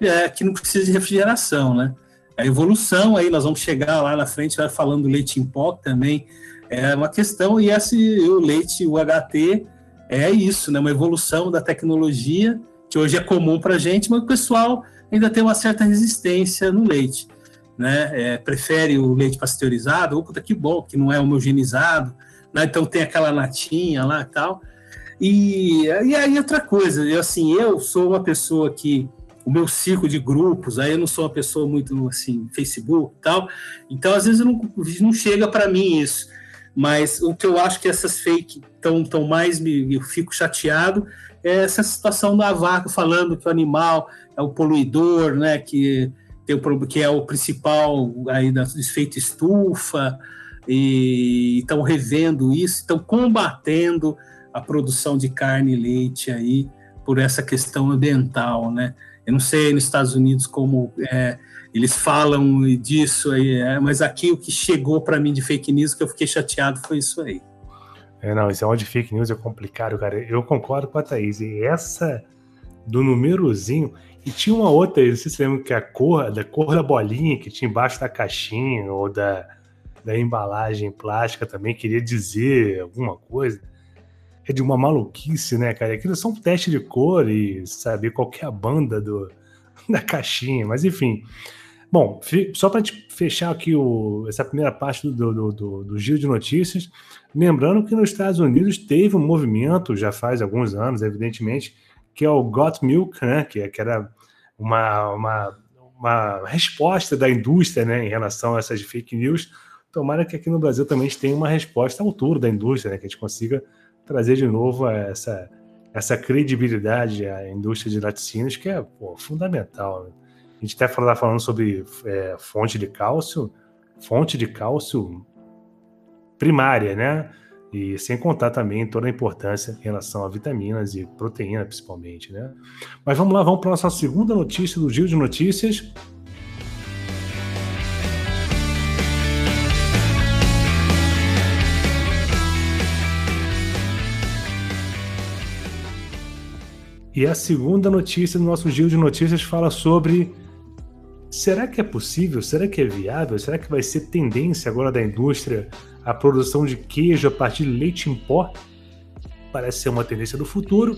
[0.00, 1.94] é, que não precisa de refrigeração, né?
[2.36, 6.26] A evolução aí, nós vamos chegar lá na frente, falando do leite em pó também,
[6.70, 9.66] é uma questão, e esse, o leite, o HT,
[10.08, 10.78] é isso, né?
[10.78, 15.28] Uma evolução da tecnologia, que hoje é comum para a gente, mas o pessoal ainda
[15.28, 17.26] tem uma certa resistência no leite.
[17.78, 18.10] Né?
[18.12, 22.12] É, prefere o leite pasteurizado, opa, que bom, que não é homogeneizado,
[22.52, 22.64] né?
[22.64, 24.60] então tem aquela natinha lá e tal.
[25.20, 29.08] E, e aí outra coisa, eu, assim, eu sou uma pessoa que
[29.44, 33.22] o meu ciclo de grupos, aí eu não sou uma pessoa muito assim, Facebook e
[33.22, 33.48] tal,
[33.88, 34.60] então às vezes não,
[35.00, 36.28] não chega para mim isso.
[36.76, 41.06] Mas o que eu acho que essas fake tão, tão mais me, eu fico chateado
[41.42, 46.12] é essa situação da vaca falando que o animal é o poluidor, né, que,
[46.48, 50.18] tem o, que é o principal aí do efeito estufa,
[50.66, 54.16] e estão revendo isso, estão combatendo
[54.52, 56.68] a produção de carne e leite aí
[57.04, 58.94] por essa questão ambiental, né?
[59.26, 61.38] Eu não sei nos Estados Unidos como é,
[61.72, 65.94] eles falam disso aí, é, mas aqui o que chegou para mim de fake news
[65.94, 67.42] que eu fiquei chateado foi isso aí.
[68.20, 70.18] É, não, esse é de fake news é complicado, cara.
[70.18, 71.40] Eu concordo com a Thaís.
[71.40, 72.24] E essa
[72.86, 73.92] do númerozinho,
[74.28, 76.82] e tinha uma outra, não sei se lembra que é a cor, da cor da
[76.82, 79.48] bolinha que tinha embaixo da caixinha ou da,
[80.04, 83.58] da embalagem plástica também queria dizer alguma coisa.
[84.46, 85.94] É de uma maluquice, né, cara?
[85.94, 89.30] Aquilo é só um teste de cor e saber qual é a banda do,
[89.88, 91.22] da caixinha, mas enfim.
[91.90, 92.20] Bom,
[92.52, 96.90] só para fechar aqui o, essa primeira parte do, do, do, do giro de notícias,
[97.34, 101.74] lembrando que nos Estados Unidos teve um movimento, já faz alguns anos, evidentemente,
[102.14, 104.10] que é o Got Milk, né, que, que era
[104.58, 105.58] uma, uma,
[105.98, 109.52] uma resposta da indústria né, em relação a essas fake news.
[109.92, 112.92] Tomara que aqui no Brasil também a gente tenha uma resposta à altura da indústria,
[112.92, 113.62] né, que a gente consiga
[114.04, 115.48] trazer de novo essa,
[115.94, 120.04] essa credibilidade à indústria de laticínios, que é pô, fundamental.
[120.04, 120.10] Né?
[120.58, 123.52] A gente até está falando sobre é, fonte de cálcio,
[124.00, 125.24] fonte de cálcio
[126.38, 127.30] primária, né?
[127.72, 132.50] E sem contar também toda a importância em relação a vitaminas e proteína, principalmente, né?
[133.04, 135.92] Mas vamos lá, vamos para a nossa segunda notícia do Giro de Notícias.
[147.14, 150.32] E a segunda notícia do nosso Giro de Notícias fala sobre
[151.28, 152.40] será que é possível?
[152.40, 153.36] Será que é viável?
[153.40, 155.68] Será que vai ser tendência agora da indústria
[156.08, 158.50] a produção de queijo a partir de leite em pó
[159.52, 160.96] parece ser uma tendência do futuro.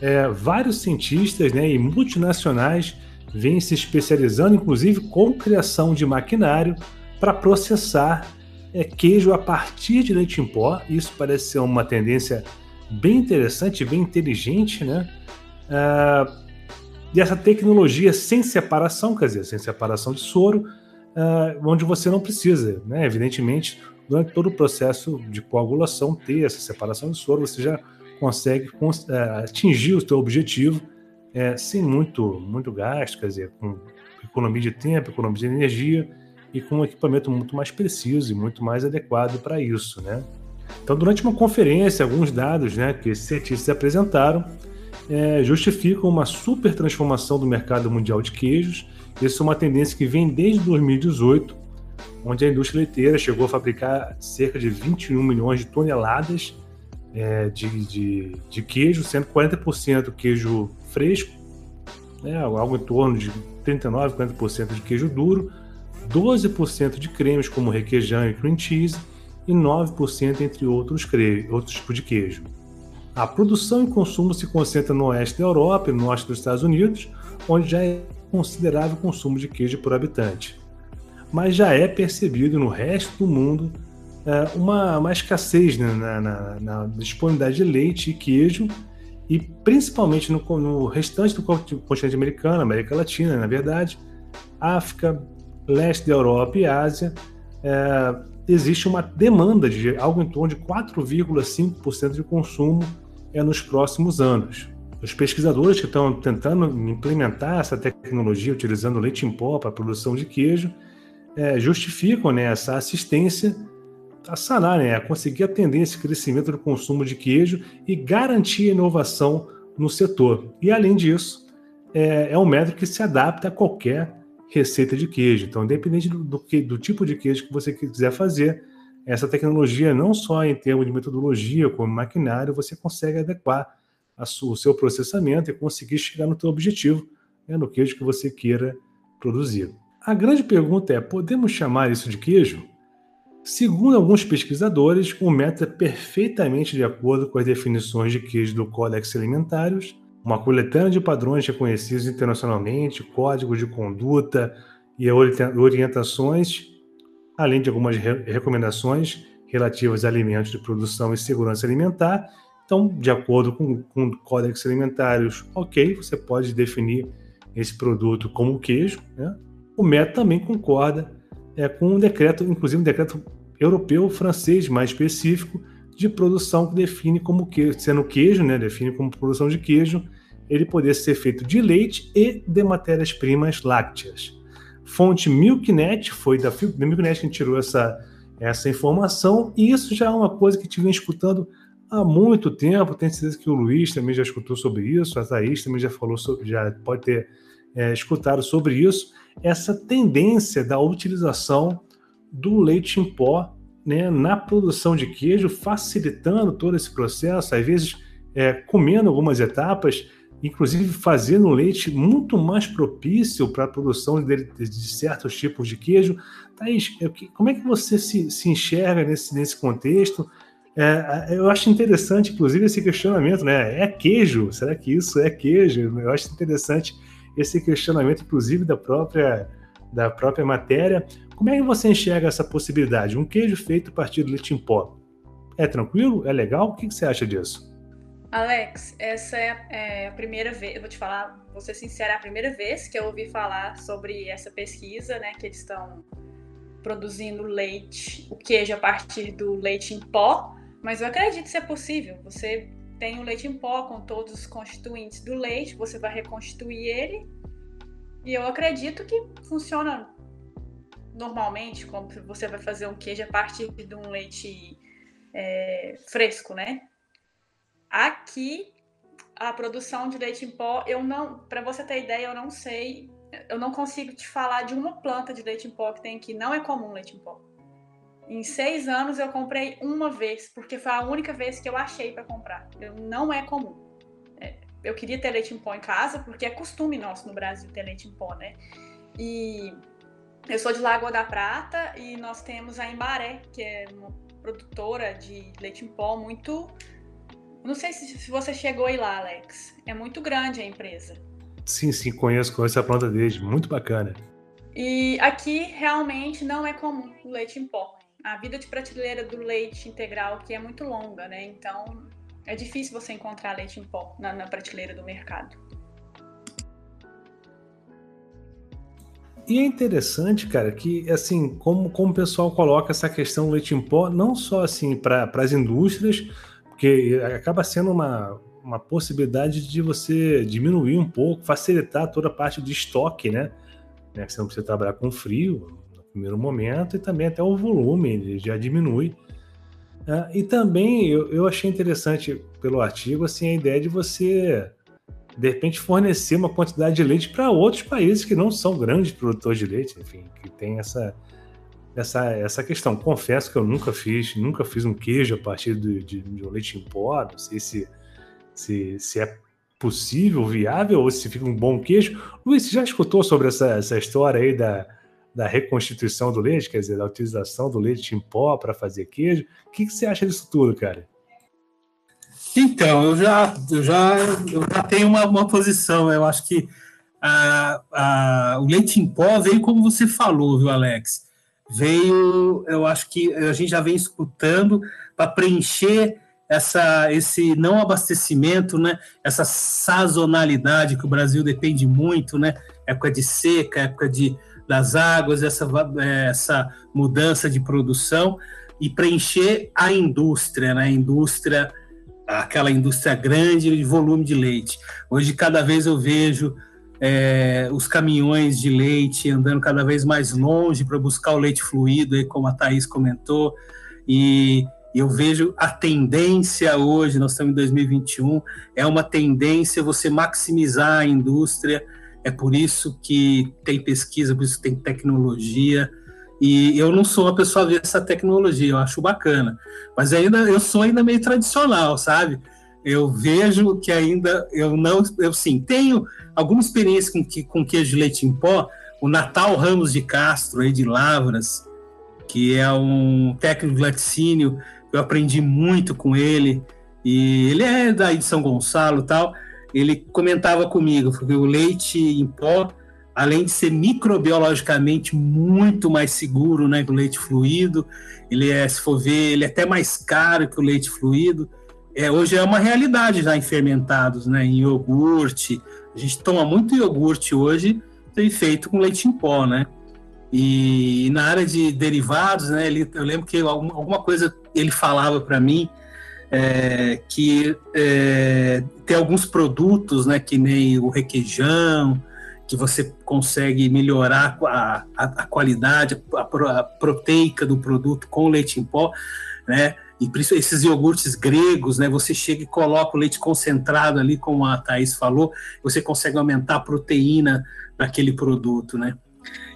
[0.00, 2.96] É, vários cientistas né, e multinacionais
[3.34, 6.76] vêm se especializando, inclusive, com criação de maquinário
[7.18, 8.24] para processar
[8.72, 10.80] é, queijo a partir de leite em pó.
[10.88, 12.44] Isso parece ser uma tendência
[12.88, 15.08] bem interessante, bem inteligente, né?
[15.68, 16.46] Uh,
[17.12, 20.68] e essa tecnologia sem separação, quer dizer, sem separação de soro,
[21.16, 23.04] uh, onde você não precisa, né?
[23.04, 27.80] Evidentemente, durante todo o processo de coagulação, ter essa separação de soro, você já
[28.20, 33.78] consegue uh, atingir o seu objetivo uh, sem muito, muito gasto, quer dizer, com
[34.24, 36.08] economia de tempo, economia de energia
[36.52, 40.22] e com um equipamento muito mais preciso e muito mais adequado para isso, né?
[40.82, 44.44] Então, durante uma conferência, alguns dados né, que esses cientistas apresentaram
[45.08, 48.86] é, justificam uma super transformação do mercado mundial de queijos.
[49.22, 51.56] Isso é uma tendência que vem desde 2018,
[52.26, 56.56] onde a indústria leiteira chegou a fabricar cerca de 21 milhões de toneladas
[57.14, 61.30] é, de, de, de, queijo, sendo 40% queijo fresco,
[62.24, 63.30] né, algo em torno de
[63.62, 65.52] 39, 40% de queijo duro,
[66.08, 68.98] 12% de cremes como requeijão e cream cheese
[69.46, 71.08] e 9% entre outros,
[71.48, 72.42] outros tipos de queijo.
[73.14, 76.64] A produção e consumo se concentra no oeste da Europa e no norte dos Estados
[76.64, 77.08] Unidos,
[77.48, 80.65] onde já é considerável consumo de queijo por habitante.
[81.32, 83.72] Mas já é percebido no resto do mundo
[84.26, 88.66] é, uma, uma escassez né, na, na, na, disponibilidade de leite e queijo,
[89.28, 93.98] e principalmente no, no restante do continente americano, América Latina, na verdade,
[94.60, 95.22] África,
[95.68, 97.14] leste da Europa e Ásia,
[97.62, 98.16] é,
[98.48, 102.82] existe uma demanda de algo em torno de 4,5% de consumo
[103.32, 104.68] é nos próximos anos.
[105.02, 110.16] Os pesquisadores que estão tentando implementar essa tecnologia utilizando leite em pó para a produção
[110.16, 110.72] de queijo
[111.36, 113.54] é, justificam né, essa assistência
[114.26, 118.72] a sanar, né, a conseguir atender esse crescimento do consumo de queijo e garantir a
[118.72, 120.54] inovação no setor.
[120.60, 121.46] E além disso,
[121.94, 124.16] é, é um método que se adapta a qualquer
[124.50, 125.46] receita de queijo.
[125.46, 128.64] Então, independente do, do, do tipo de queijo que você quiser fazer,
[129.06, 133.78] essa tecnologia, não só em termos de metodologia, como maquinário, você consegue adequar
[134.24, 137.06] sua, o seu processamento e conseguir chegar no seu objetivo,
[137.46, 138.76] né, no queijo que você queira
[139.20, 139.72] produzir.
[140.06, 142.64] A grande pergunta é: podemos chamar isso de queijo?
[143.42, 148.66] Segundo alguns pesquisadores, o método é perfeitamente de acordo com as definições de queijo do
[148.66, 154.54] Codex Alimentários, uma coletânea de padrões reconhecidos internacionalmente, códigos de conduta
[154.96, 156.68] e orientações
[157.36, 162.28] além de algumas re recomendações relativas a alimentos de produção e segurança alimentar.
[162.64, 167.06] Então, de acordo com, com códex alimentários, ok, você pode definir
[167.54, 169.00] esse produto como queijo.
[169.16, 169.36] Né?
[169.76, 171.12] O MET também concorda
[171.56, 173.22] é, com um decreto, inclusive um decreto
[173.58, 175.60] europeu, francês mais específico,
[175.96, 180.04] de produção que define como queijo, sendo queijo, né, define como produção de queijo,
[180.48, 184.38] ele poder ser feito de leite e de matérias-primas lácteas.
[184.84, 187.98] Fonte Milknet, foi da, da Milknet que tirou essa,
[188.38, 191.48] essa informação, e isso já é uma coisa que te vem escutando
[191.90, 192.94] há muito tempo.
[192.94, 196.16] Tenho certeza que o Luiz também já escutou sobre isso, a Thaís também já falou
[196.16, 197.28] sobre, já pode ter
[197.76, 199.12] é, escutado sobre isso.
[199.42, 201.80] Essa tendência da utilização
[202.32, 207.96] do leite em pó né, na produção de queijo, facilitando todo esse processo, às vezes
[208.34, 210.08] é, comendo algumas etapas
[210.42, 215.76] inclusive fazendo o leite muito mais propício para a produção de, de, certos tipos de
[215.76, 216.16] queijo.
[216.56, 216.90] Thaís,
[217.34, 220.28] como é que você se, se enxerga nesse, nesse contexto?
[220.76, 223.80] É, eu acho interessante, inclusive, esse questionamento, né?
[223.82, 224.52] É queijo?
[224.52, 225.98] Será que isso é queijo?
[225.98, 226.94] Eu acho interessante
[227.36, 229.48] esse questionamento, inclusive, da própria,
[229.92, 231.06] da própria matéria.
[231.34, 233.18] Como é que você enxerga essa possibilidade?
[233.18, 234.96] Um queijo feito a partir do leite em pó.
[235.58, 236.26] É tranquilo?
[236.26, 236.68] É legal?
[236.68, 237.74] O que você acha disso?
[238.30, 242.14] Alex, essa é a, é a, primeira vez, eu vou te falar, vou ser sincera,
[242.14, 246.04] é a primeira vez que eu ouvi falar sobre essa pesquisa, né, que eles estão
[246.82, 251.60] produzindo leite, o queijo a partir do leite em pó, mas eu acredito que é
[251.60, 252.18] possível.
[252.24, 256.88] Você tem o leite em pó com todos os constituintes do leite, você vai reconstituir
[256.88, 257.26] ele,
[258.24, 259.16] e eu acredito que
[259.48, 260.12] funciona
[261.14, 264.78] normalmente, como você vai fazer um queijo a partir de um leite
[265.32, 266.82] é, fresco, né?
[267.88, 268.74] Aqui,
[269.34, 273.10] a produção de leite em pó, eu não, para você ter ideia, eu não sei,
[273.48, 276.34] eu não consigo te falar de uma planta de leite em pó que tem aqui.
[276.34, 277.40] Não é comum leite em pó.
[278.28, 282.12] Em seis anos eu comprei uma vez, porque foi a única vez que eu achei
[282.12, 282.68] para comprar.
[282.80, 283.76] Eu, não é comum.
[284.40, 287.70] É, eu queria ter leite em pó em casa, porque é costume nosso no Brasil
[287.70, 288.56] ter leite em pó, né?
[289.18, 289.72] E
[290.48, 294.10] eu sou de Lagoa da Prata e nós temos a Embaré, que é uma
[294.42, 296.68] produtora de leite em pó muito
[297.66, 299.74] não sei se, se você chegou aí lá, Alex.
[299.84, 301.20] É muito grande a empresa.
[301.64, 304.14] Sim, sim, conheço, conheço a planta desde, muito bacana.
[304.72, 307.98] E aqui realmente não é comum o leite em pó.
[308.26, 311.44] A vida de prateleira do leite integral aqui é muito longa, né?
[311.44, 312.08] Então
[312.44, 315.56] é difícil você encontrar leite em pó na, na prateleira do mercado.
[319.46, 323.76] E é interessante, cara, que assim, como, como o pessoal coloca essa questão do leite
[323.76, 326.28] em pó, não só assim para as indústrias,
[326.64, 332.60] porque acaba sendo uma, uma possibilidade de você diminuir um pouco, facilitar toda a parte
[332.60, 333.52] de estoque, né?
[334.12, 334.28] né?
[334.28, 335.85] Você não precisa trabalhar com frio
[336.16, 339.14] primeiro momento e também até o volume já diminui.
[340.02, 344.70] Uh, e também eu, eu achei interessante pelo artigo assim a ideia de você
[345.36, 349.58] de repente fornecer uma quantidade de leite para outros países que não são grandes produtores
[349.58, 351.14] de leite, enfim, que tem essa
[351.94, 352.94] essa, essa questão.
[352.94, 356.50] Confesso que eu nunca fiz, nunca fiz um queijo a partir de, de, de um
[356.50, 357.88] leite em pó, não sei se,
[358.54, 359.38] se, se é
[359.78, 362.22] possível, viável, ou se fica um bom queijo.
[362.44, 364.86] Luiz, já escutou sobre essa, essa história aí da,
[365.36, 369.44] da reconstituição do leite, quer dizer, da utilização do leite em pó para fazer queijo.
[369.66, 371.06] O que, que, você acha disso tudo, cara?
[372.56, 374.16] Então, eu já, eu já,
[374.50, 376.10] eu já tenho uma, uma posição.
[376.10, 376.66] Eu acho que
[377.20, 381.26] a, o leite em pó veio como você falou, viu, Alex?
[381.70, 384.80] Veio, eu acho que a gente já vem escutando
[385.14, 386.18] para preencher
[386.48, 388.98] essa, esse não abastecimento, né?
[389.22, 392.54] Essa sazonalidade que o Brasil depende muito, né?
[392.86, 394.34] Época de seca, época de
[394.68, 395.68] das águas, essa,
[396.28, 398.38] essa mudança de produção
[398.80, 400.84] e preencher a indústria, né?
[400.84, 401.72] A indústria,
[402.26, 404.78] aquela indústria grande de volume de leite.
[405.10, 406.54] Hoje, cada vez eu vejo
[407.00, 412.16] é, os caminhões de leite andando cada vez mais longe para buscar o leite fluido,
[412.28, 413.54] como a Thaís comentou,
[414.08, 418.40] e eu vejo a tendência hoje, nós estamos em 2021,
[418.74, 421.84] é uma tendência você maximizar a indústria
[422.26, 425.88] é por isso que tem pesquisa, por isso que tem tecnologia.
[426.42, 429.56] E eu não sou uma pessoa a ver essa tecnologia, eu acho bacana.
[429.96, 432.40] Mas ainda eu sou ainda meio tradicional, sabe?
[432.84, 437.96] Eu vejo que ainda eu não, eu sim, tenho alguma experiência com, com queijo de
[437.96, 438.68] leite em pó.
[439.00, 441.64] O Natal Ramos de Castro, aí de Lavras,
[442.26, 444.58] que é um técnico de laticínio,
[444.92, 446.60] eu aprendi muito com ele.
[447.04, 449.32] E ele é daí de São Gonçalo tal
[449.80, 452.68] ele comentava comigo que o leite em pó,
[453.14, 457.86] além de ser microbiologicamente muito mais seguro né, que o leite fluido,
[458.30, 461.48] ele é, se for ver, ele é até mais caro que o leite fluido.
[461.94, 465.60] É, hoje é uma realidade já em fermentados, né, em iogurte.
[465.94, 467.82] A gente toma muito iogurte hoje
[468.30, 469.66] feito com leite em pó, né?
[470.32, 475.38] E na área de derivados, né, ele, eu lembro que alguma coisa ele falava para
[475.38, 475.68] mim
[476.30, 482.02] é, que é, tem alguns produtos, né, que nem o requeijão,
[482.46, 488.60] que você consegue melhorar a, a, a qualidade, a, a, proteica do produto com leite
[488.60, 488.90] em pó,
[489.46, 489.74] né?
[489.98, 491.88] E esses iogurtes gregos, né?
[491.88, 496.56] Você chega e coloca o leite concentrado ali, como a Thaís falou, você consegue aumentar
[496.56, 497.44] a proteína
[497.78, 498.94] daquele produto, né?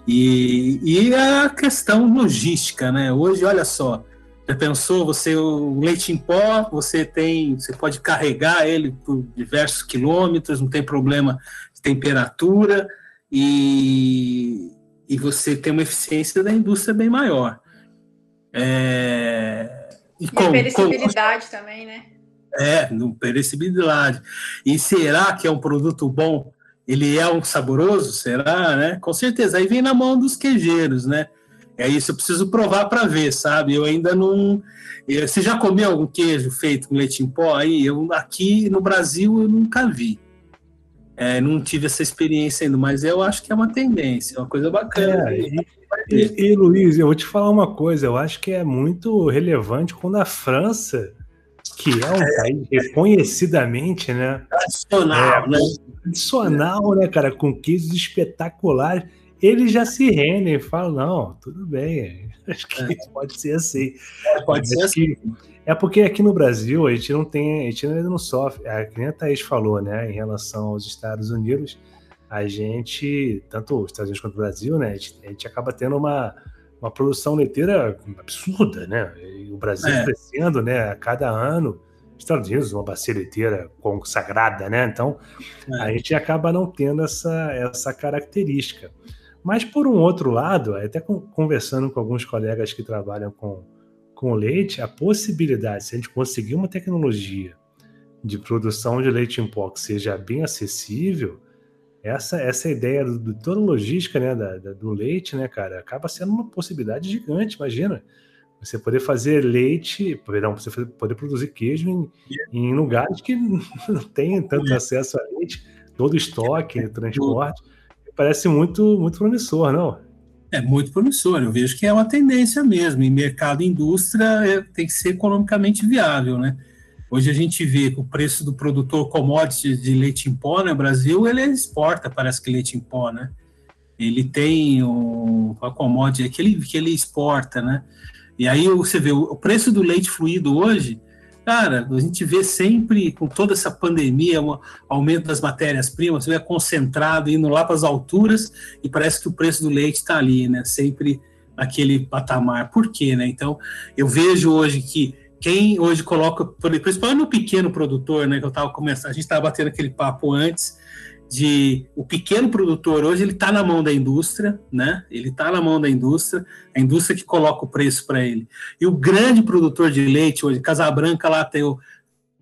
[0.09, 3.13] E, e a questão logística, né?
[3.13, 4.05] Hoje, olha só,
[4.51, 9.85] já pensou, você o leite em pó, você tem, você pode carregar ele por diversos
[9.85, 11.39] quilômetros, não tem problema
[11.73, 12.89] de temperatura
[13.31, 14.73] e,
[15.09, 17.61] e você tem uma eficiência da indústria bem maior.
[18.53, 19.71] É,
[20.21, 22.07] e, e com, perecibilidade com, também, né?
[22.59, 24.21] É, no perecibilidade.
[24.67, 26.53] E será que é um produto bom?
[26.89, 28.13] Ele é um saboroso?
[28.13, 28.99] Será, né?
[29.01, 29.59] Com certeza.
[29.59, 31.29] Aí vem na mão dos queijeiros, né?
[31.81, 33.75] É isso, eu preciso provar para ver, sabe?
[33.75, 34.63] Eu ainda não.
[35.09, 37.87] Você já comeu algum queijo feito com leite em pó aí?
[37.87, 40.21] Eu aqui no Brasil eu nunca vi.
[41.17, 44.47] É, não tive essa experiência ainda, mas eu acho que é uma tendência, é uma
[44.47, 45.31] coisa bacana.
[45.31, 45.65] É, e,
[46.11, 49.95] e, e, Luiz, eu vou te falar uma coisa, eu acho que é muito relevante
[49.95, 51.13] quando a França,
[51.79, 54.43] que é um país reconhecidamente, né?
[54.51, 55.59] Tradicional, é, né?
[56.03, 59.05] Tradicional, né, cara, com queijos espetaculares
[59.43, 62.97] eles já se rendem e falam, não, tudo bem, acho que é.
[63.13, 63.95] pode ser assim.
[64.27, 65.17] É, pode ser assim.
[65.65, 68.85] É porque aqui no Brasil a gente não tem, a gente ainda não sofre, a
[68.85, 71.79] que a Thaís falou, né, em relação aos Estados Unidos,
[72.29, 75.73] a gente, tanto os Estados Unidos quanto o Brasil, né, a gente, a gente acaba
[75.73, 76.35] tendo uma,
[76.81, 80.05] uma produção leiteira absurda, né, e o Brasil é.
[80.05, 81.81] crescendo, né, a cada ano,
[82.19, 85.19] Estados Unidos, uma bacia leiteira consagrada, né, então
[85.69, 85.83] é.
[85.83, 88.91] a gente acaba não tendo essa, essa característica.
[89.43, 93.65] Mas, por um outro lado, até conversando com alguns colegas que trabalham com,
[94.15, 97.57] com leite, a possibilidade, se a gente conseguir uma tecnologia
[98.23, 101.41] de produção de leite em pó que seja bem acessível,
[102.03, 105.79] essa, essa ideia do, do toda a logística né, da, da, do leite, né, cara,
[105.79, 108.03] acaba sendo uma possibilidade gigante, imagina.
[108.61, 112.11] você poder fazer leite, perdão, você poder produzir queijo em,
[112.53, 113.35] em lugares que
[113.89, 115.67] não tem tanto acesso a leite,
[115.97, 117.63] todo estoque, transporte.
[118.21, 119.99] Parece muito, muito promissor, não?
[120.53, 121.43] É muito promissor.
[121.43, 123.03] Eu vejo que é uma tendência mesmo.
[123.03, 126.55] Em mercado e indústria é, tem que ser economicamente viável, né?
[127.11, 130.67] Hoje a gente vê que o preço do produtor commodity de leite em pó no
[130.67, 133.31] né, Brasil, ele exporta, parece que leite em pó, né?
[133.99, 137.83] Ele tem o, a commodity que ele, que ele exporta, né?
[138.39, 141.01] E aí você vê o preço do leite fluido hoje,
[141.51, 144.57] cara, a gente vê sempre com toda essa pandemia, um
[144.89, 148.53] aumento das matérias-primas, vê concentrado indo lá para as alturas
[148.85, 150.65] e parece que o preço do leite está ali, né?
[150.65, 151.21] Sempre
[151.57, 152.71] naquele patamar.
[152.71, 153.27] Por quê, né?
[153.27, 153.59] Então,
[153.97, 158.71] eu vejo hoje que quem hoje coloca, principalmente no pequeno produtor, né, que eu estava
[158.71, 160.79] começando, a gente estava batendo aquele papo antes,
[161.31, 165.07] de o pequeno produtor hoje ele está na mão da indústria, né?
[165.09, 166.45] Ele está na mão da indústria,
[166.77, 168.49] a indústria que coloca o preço para ele.
[168.81, 171.79] E o grande produtor de leite hoje, Casabranca lá tem o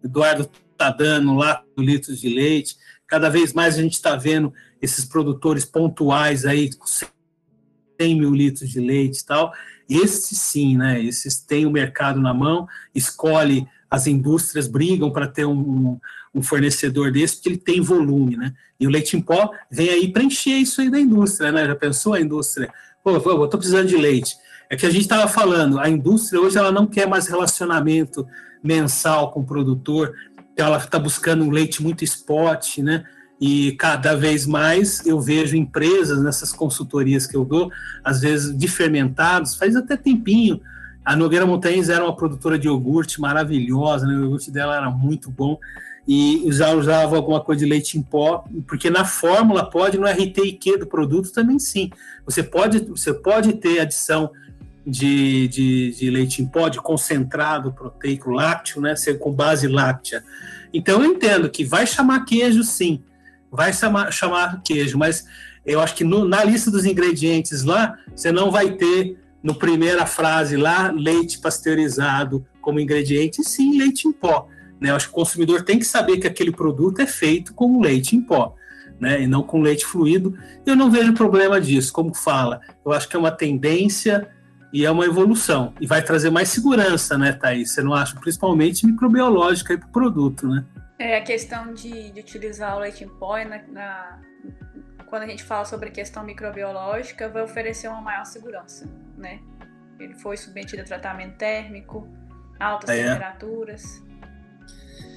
[0.03, 2.77] Eduardo tá dando lá litros de leite.
[3.07, 8.71] Cada vez mais a gente está vendo esses produtores pontuais aí com 100 mil litros
[8.71, 9.53] de leite e tal.
[9.87, 11.03] Esses sim, né?
[11.03, 15.99] Esses têm o mercado na mão, escolhe as indústrias brigam para ter um,
[16.35, 18.53] um fornecedor desse, porque ele tem volume, né?
[18.79, 21.67] E o leite em pó vem aí preencher isso aí da indústria, né?
[21.67, 22.73] Já pensou a indústria?
[23.03, 24.37] Pô, eu estou precisando de leite.
[24.71, 28.27] É que a gente estava falando, a indústria hoje ela não quer mais relacionamento
[28.63, 30.15] mensal com o produtor,
[30.57, 33.05] ela está buscando um leite muito spot, né?
[33.41, 37.71] E cada vez mais eu vejo empresas nessas consultorias que eu dou,
[38.05, 40.61] às vezes de fermentados, faz até tempinho.
[41.05, 44.15] A Nogueira Montanhas era uma produtora de iogurte maravilhosa, né?
[44.15, 45.59] o iogurte dela era muito bom
[46.09, 50.79] e já usava alguma coisa de leite em pó, porque na fórmula pode, no RTIQ
[50.79, 51.91] do produto também sim.
[52.25, 54.31] Você pode, você pode ter adição
[54.87, 60.25] de, de, de leite em pó, de concentrado proteico lácteo, né, com base láctea.
[60.73, 63.03] Então eu entendo que vai chamar queijo sim,
[63.53, 65.27] vai chamar, chamar queijo, mas
[65.67, 70.07] eu acho que no, na lista dos ingredientes lá, você não vai ter no primeira
[70.07, 74.49] frase lá leite pasteurizado como ingrediente, sim leite em pó
[74.81, 74.91] né?
[74.91, 78.17] Eu acho que o consumidor tem que saber que aquele produto é feito com leite
[78.17, 78.55] em pó.
[79.01, 80.37] Né, e não com leite fluido.
[80.67, 82.61] Eu não vejo problema disso, como fala.
[82.85, 84.29] Eu acho que é uma tendência
[84.73, 85.73] e é uma evolução.
[85.81, 87.71] E vai trazer mais segurança, né, Thaís?
[87.71, 88.19] Você não acha?
[88.19, 90.65] Principalmente microbiológica para o produto, né?
[90.99, 94.19] É, a questão de, de utilizar o leite em pó, na, na,
[95.07, 99.39] quando a gente fala sobre a questão microbiológica, vai oferecer uma maior segurança, né?
[100.01, 102.09] Ele foi submetido a tratamento térmico,
[102.59, 103.05] altas é.
[103.05, 104.03] temperaturas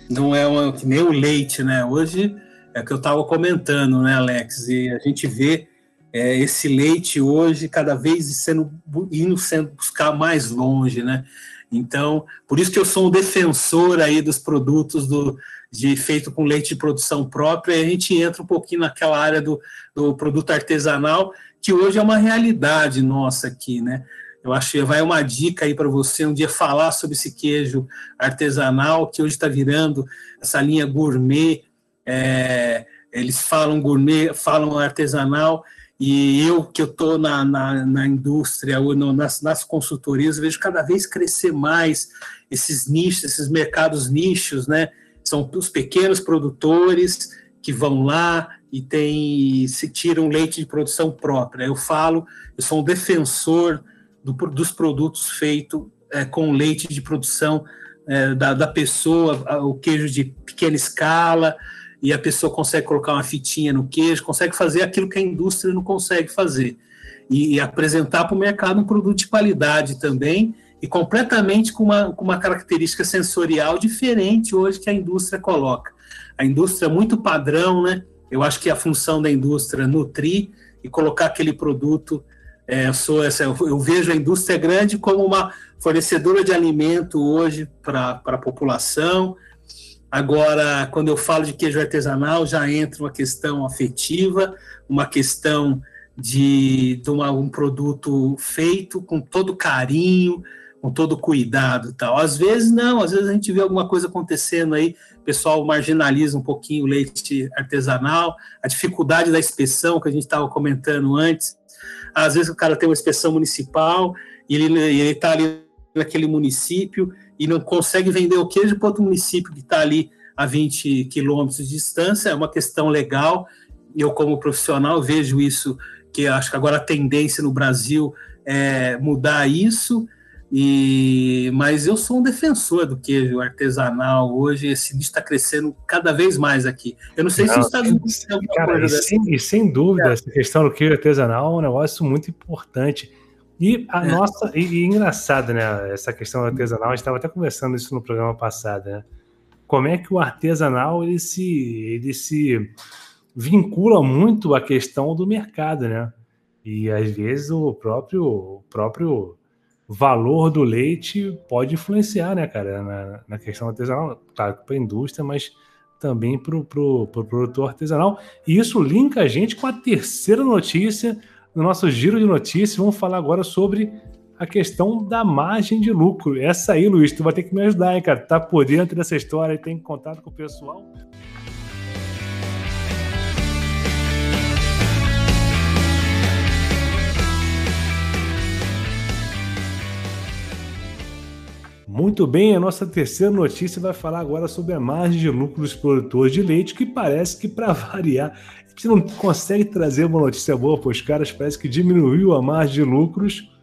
[0.09, 1.85] não é uma, nem o leite, né?
[1.85, 2.35] Hoje
[2.73, 4.67] é que eu estava comentando, né, Alex?
[4.67, 5.67] E a gente vê
[6.13, 8.71] é, esse leite hoje cada vez sendo
[9.11, 11.25] indo sendo buscar mais longe, né?
[11.71, 15.37] Então, por isso que eu sou um defensor aí dos produtos do,
[15.71, 19.41] de feito com leite de produção própria, e a gente entra um pouquinho naquela área
[19.41, 19.59] do,
[19.95, 24.03] do produto artesanal, que hoje é uma realidade nossa aqui, né?
[24.43, 27.87] Eu acho que vai uma dica aí para você um dia falar sobre esse queijo
[28.17, 30.05] artesanal que hoje está virando
[30.41, 31.63] essa linha gourmet.
[32.05, 35.63] É, eles falam gourmet, falam artesanal,
[35.99, 40.59] e eu que eu estou na, na, na, indústria ou no, nas, nas consultorias, vejo
[40.59, 42.09] cada vez crescer mais
[42.49, 44.89] esses nichos, esses mercados nichos, né?
[45.23, 47.29] São os pequenos produtores
[47.61, 51.65] que vão lá e tem, se tiram leite de produção própria.
[51.65, 52.25] Eu falo,
[52.57, 53.83] eu sou um defensor
[54.23, 57.63] do, dos produtos feitos é, com leite de produção
[58.07, 61.55] é, da, da pessoa, o queijo de pequena escala,
[62.01, 65.73] e a pessoa consegue colocar uma fitinha no queijo, consegue fazer aquilo que a indústria
[65.73, 66.77] não consegue fazer.
[67.29, 72.11] E, e apresentar para o mercado um produto de qualidade também, e completamente com uma,
[72.11, 75.93] com uma característica sensorial diferente hoje que a indústria coloca.
[76.35, 78.03] A indústria é muito padrão, né?
[78.31, 80.49] Eu acho que a função da indústria é nutrir
[80.83, 82.23] e colocar aquele produto
[82.71, 87.69] é, eu, sou essa, eu vejo a indústria grande como uma fornecedora de alimento hoje
[87.83, 89.35] para a população.
[90.09, 94.55] Agora, quando eu falo de queijo artesanal, já entra uma questão afetiva,
[94.87, 95.81] uma questão
[96.17, 100.41] de, de uma, um produto feito com todo carinho,
[100.81, 102.17] com todo cuidado tal.
[102.17, 106.37] Às vezes não, às vezes a gente vê alguma coisa acontecendo aí, o pessoal marginaliza
[106.37, 111.59] um pouquinho o leite artesanal, a dificuldade da inspeção que a gente estava comentando antes,
[112.13, 114.13] às vezes o cara tem uma inspeção municipal
[114.49, 115.61] e ele está ali
[115.95, 120.45] naquele município e não consegue vender o queijo para outro município que está ali a
[120.45, 122.29] 20 quilômetros de distância.
[122.29, 123.47] É uma questão legal.
[123.95, 125.77] Eu, como profissional, vejo isso,
[126.13, 128.13] que acho que agora a tendência no Brasil
[128.45, 130.07] é mudar isso.
[130.53, 134.67] E, mas eu sou um defensor do queijo artesanal hoje.
[134.67, 136.97] Esse nicho está crescendo cada vez mais aqui.
[137.15, 138.97] Eu não sei não, se os Estados Unidos tem alguma cara, coisa.
[138.97, 140.13] E sem, e sem dúvida, é.
[140.13, 143.09] essa questão do queijo artesanal é um negócio muito importante.
[143.57, 144.11] E a é.
[144.11, 144.51] nossa.
[144.53, 145.93] E, e, engraçado, né?
[145.93, 149.05] Essa questão artesanal, a gente estava até conversando isso no programa passado, né?
[149.65, 151.45] Como é que o artesanal ele se,
[151.93, 152.69] ele se
[153.33, 156.11] vincula muito à questão do mercado, né?
[156.65, 159.37] E às vezes o próprio, o próprio
[159.93, 165.23] valor do leite pode influenciar, né, cara, na, na questão artesanal, claro, para a indústria,
[165.23, 165.51] mas
[165.99, 168.17] também para o pro, pro produtor artesanal.
[168.47, 171.19] E isso linka a gente com a terceira notícia
[171.53, 172.77] no nosso giro de notícias.
[172.77, 173.91] Vamos falar agora sobre
[174.39, 176.39] a questão da margem de lucro.
[176.39, 178.19] Essa aí, Luiz, tu vai ter que me ajudar, hein, cara?
[178.19, 180.83] Tá por dentro dessa história e tem contato com o pessoal.
[191.93, 195.75] Muito bem, a nossa terceira notícia vai falar agora sobre a margem de lucro dos
[195.75, 200.55] produtores de leite, que parece que, para variar, a gente não consegue trazer uma notícia
[200.55, 203.53] boa para os caras, parece que diminuiu a margem de lucros.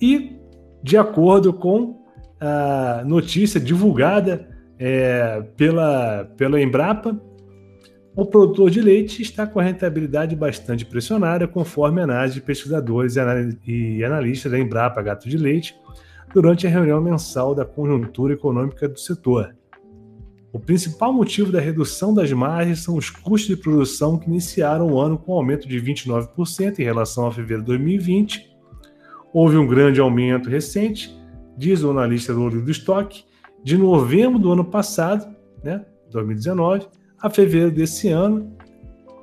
[0.00, 0.38] E,
[0.82, 2.02] de acordo com
[2.40, 7.20] a notícia divulgada é, pela, pela Embrapa,
[8.16, 13.16] o produtor de leite está com a rentabilidade bastante pressionada, conforme a análise de pesquisadores
[13.66, 15.74] e analistas da Embrapa Gato de Leite,
[16.34, 19.54] durante a reunião mensal da conjuntura econômica do setor.
[20.52, 25.00] O principal motivo da redução das margens são os custos de produção que iniciaram o
[25.00, 28.52] ano com um aumento de 29% em relação a fevereiro de 2020.
[29.32, 31.16] Houve um grande aumento recente,
[31.56, 33.24] diz o analista do olho do estoque,
[33.62, 35.32] de novembro do ano passado,
[35.62, 36.86] né, 2019,
[37.20, 38.56] a fevereiro desse ano,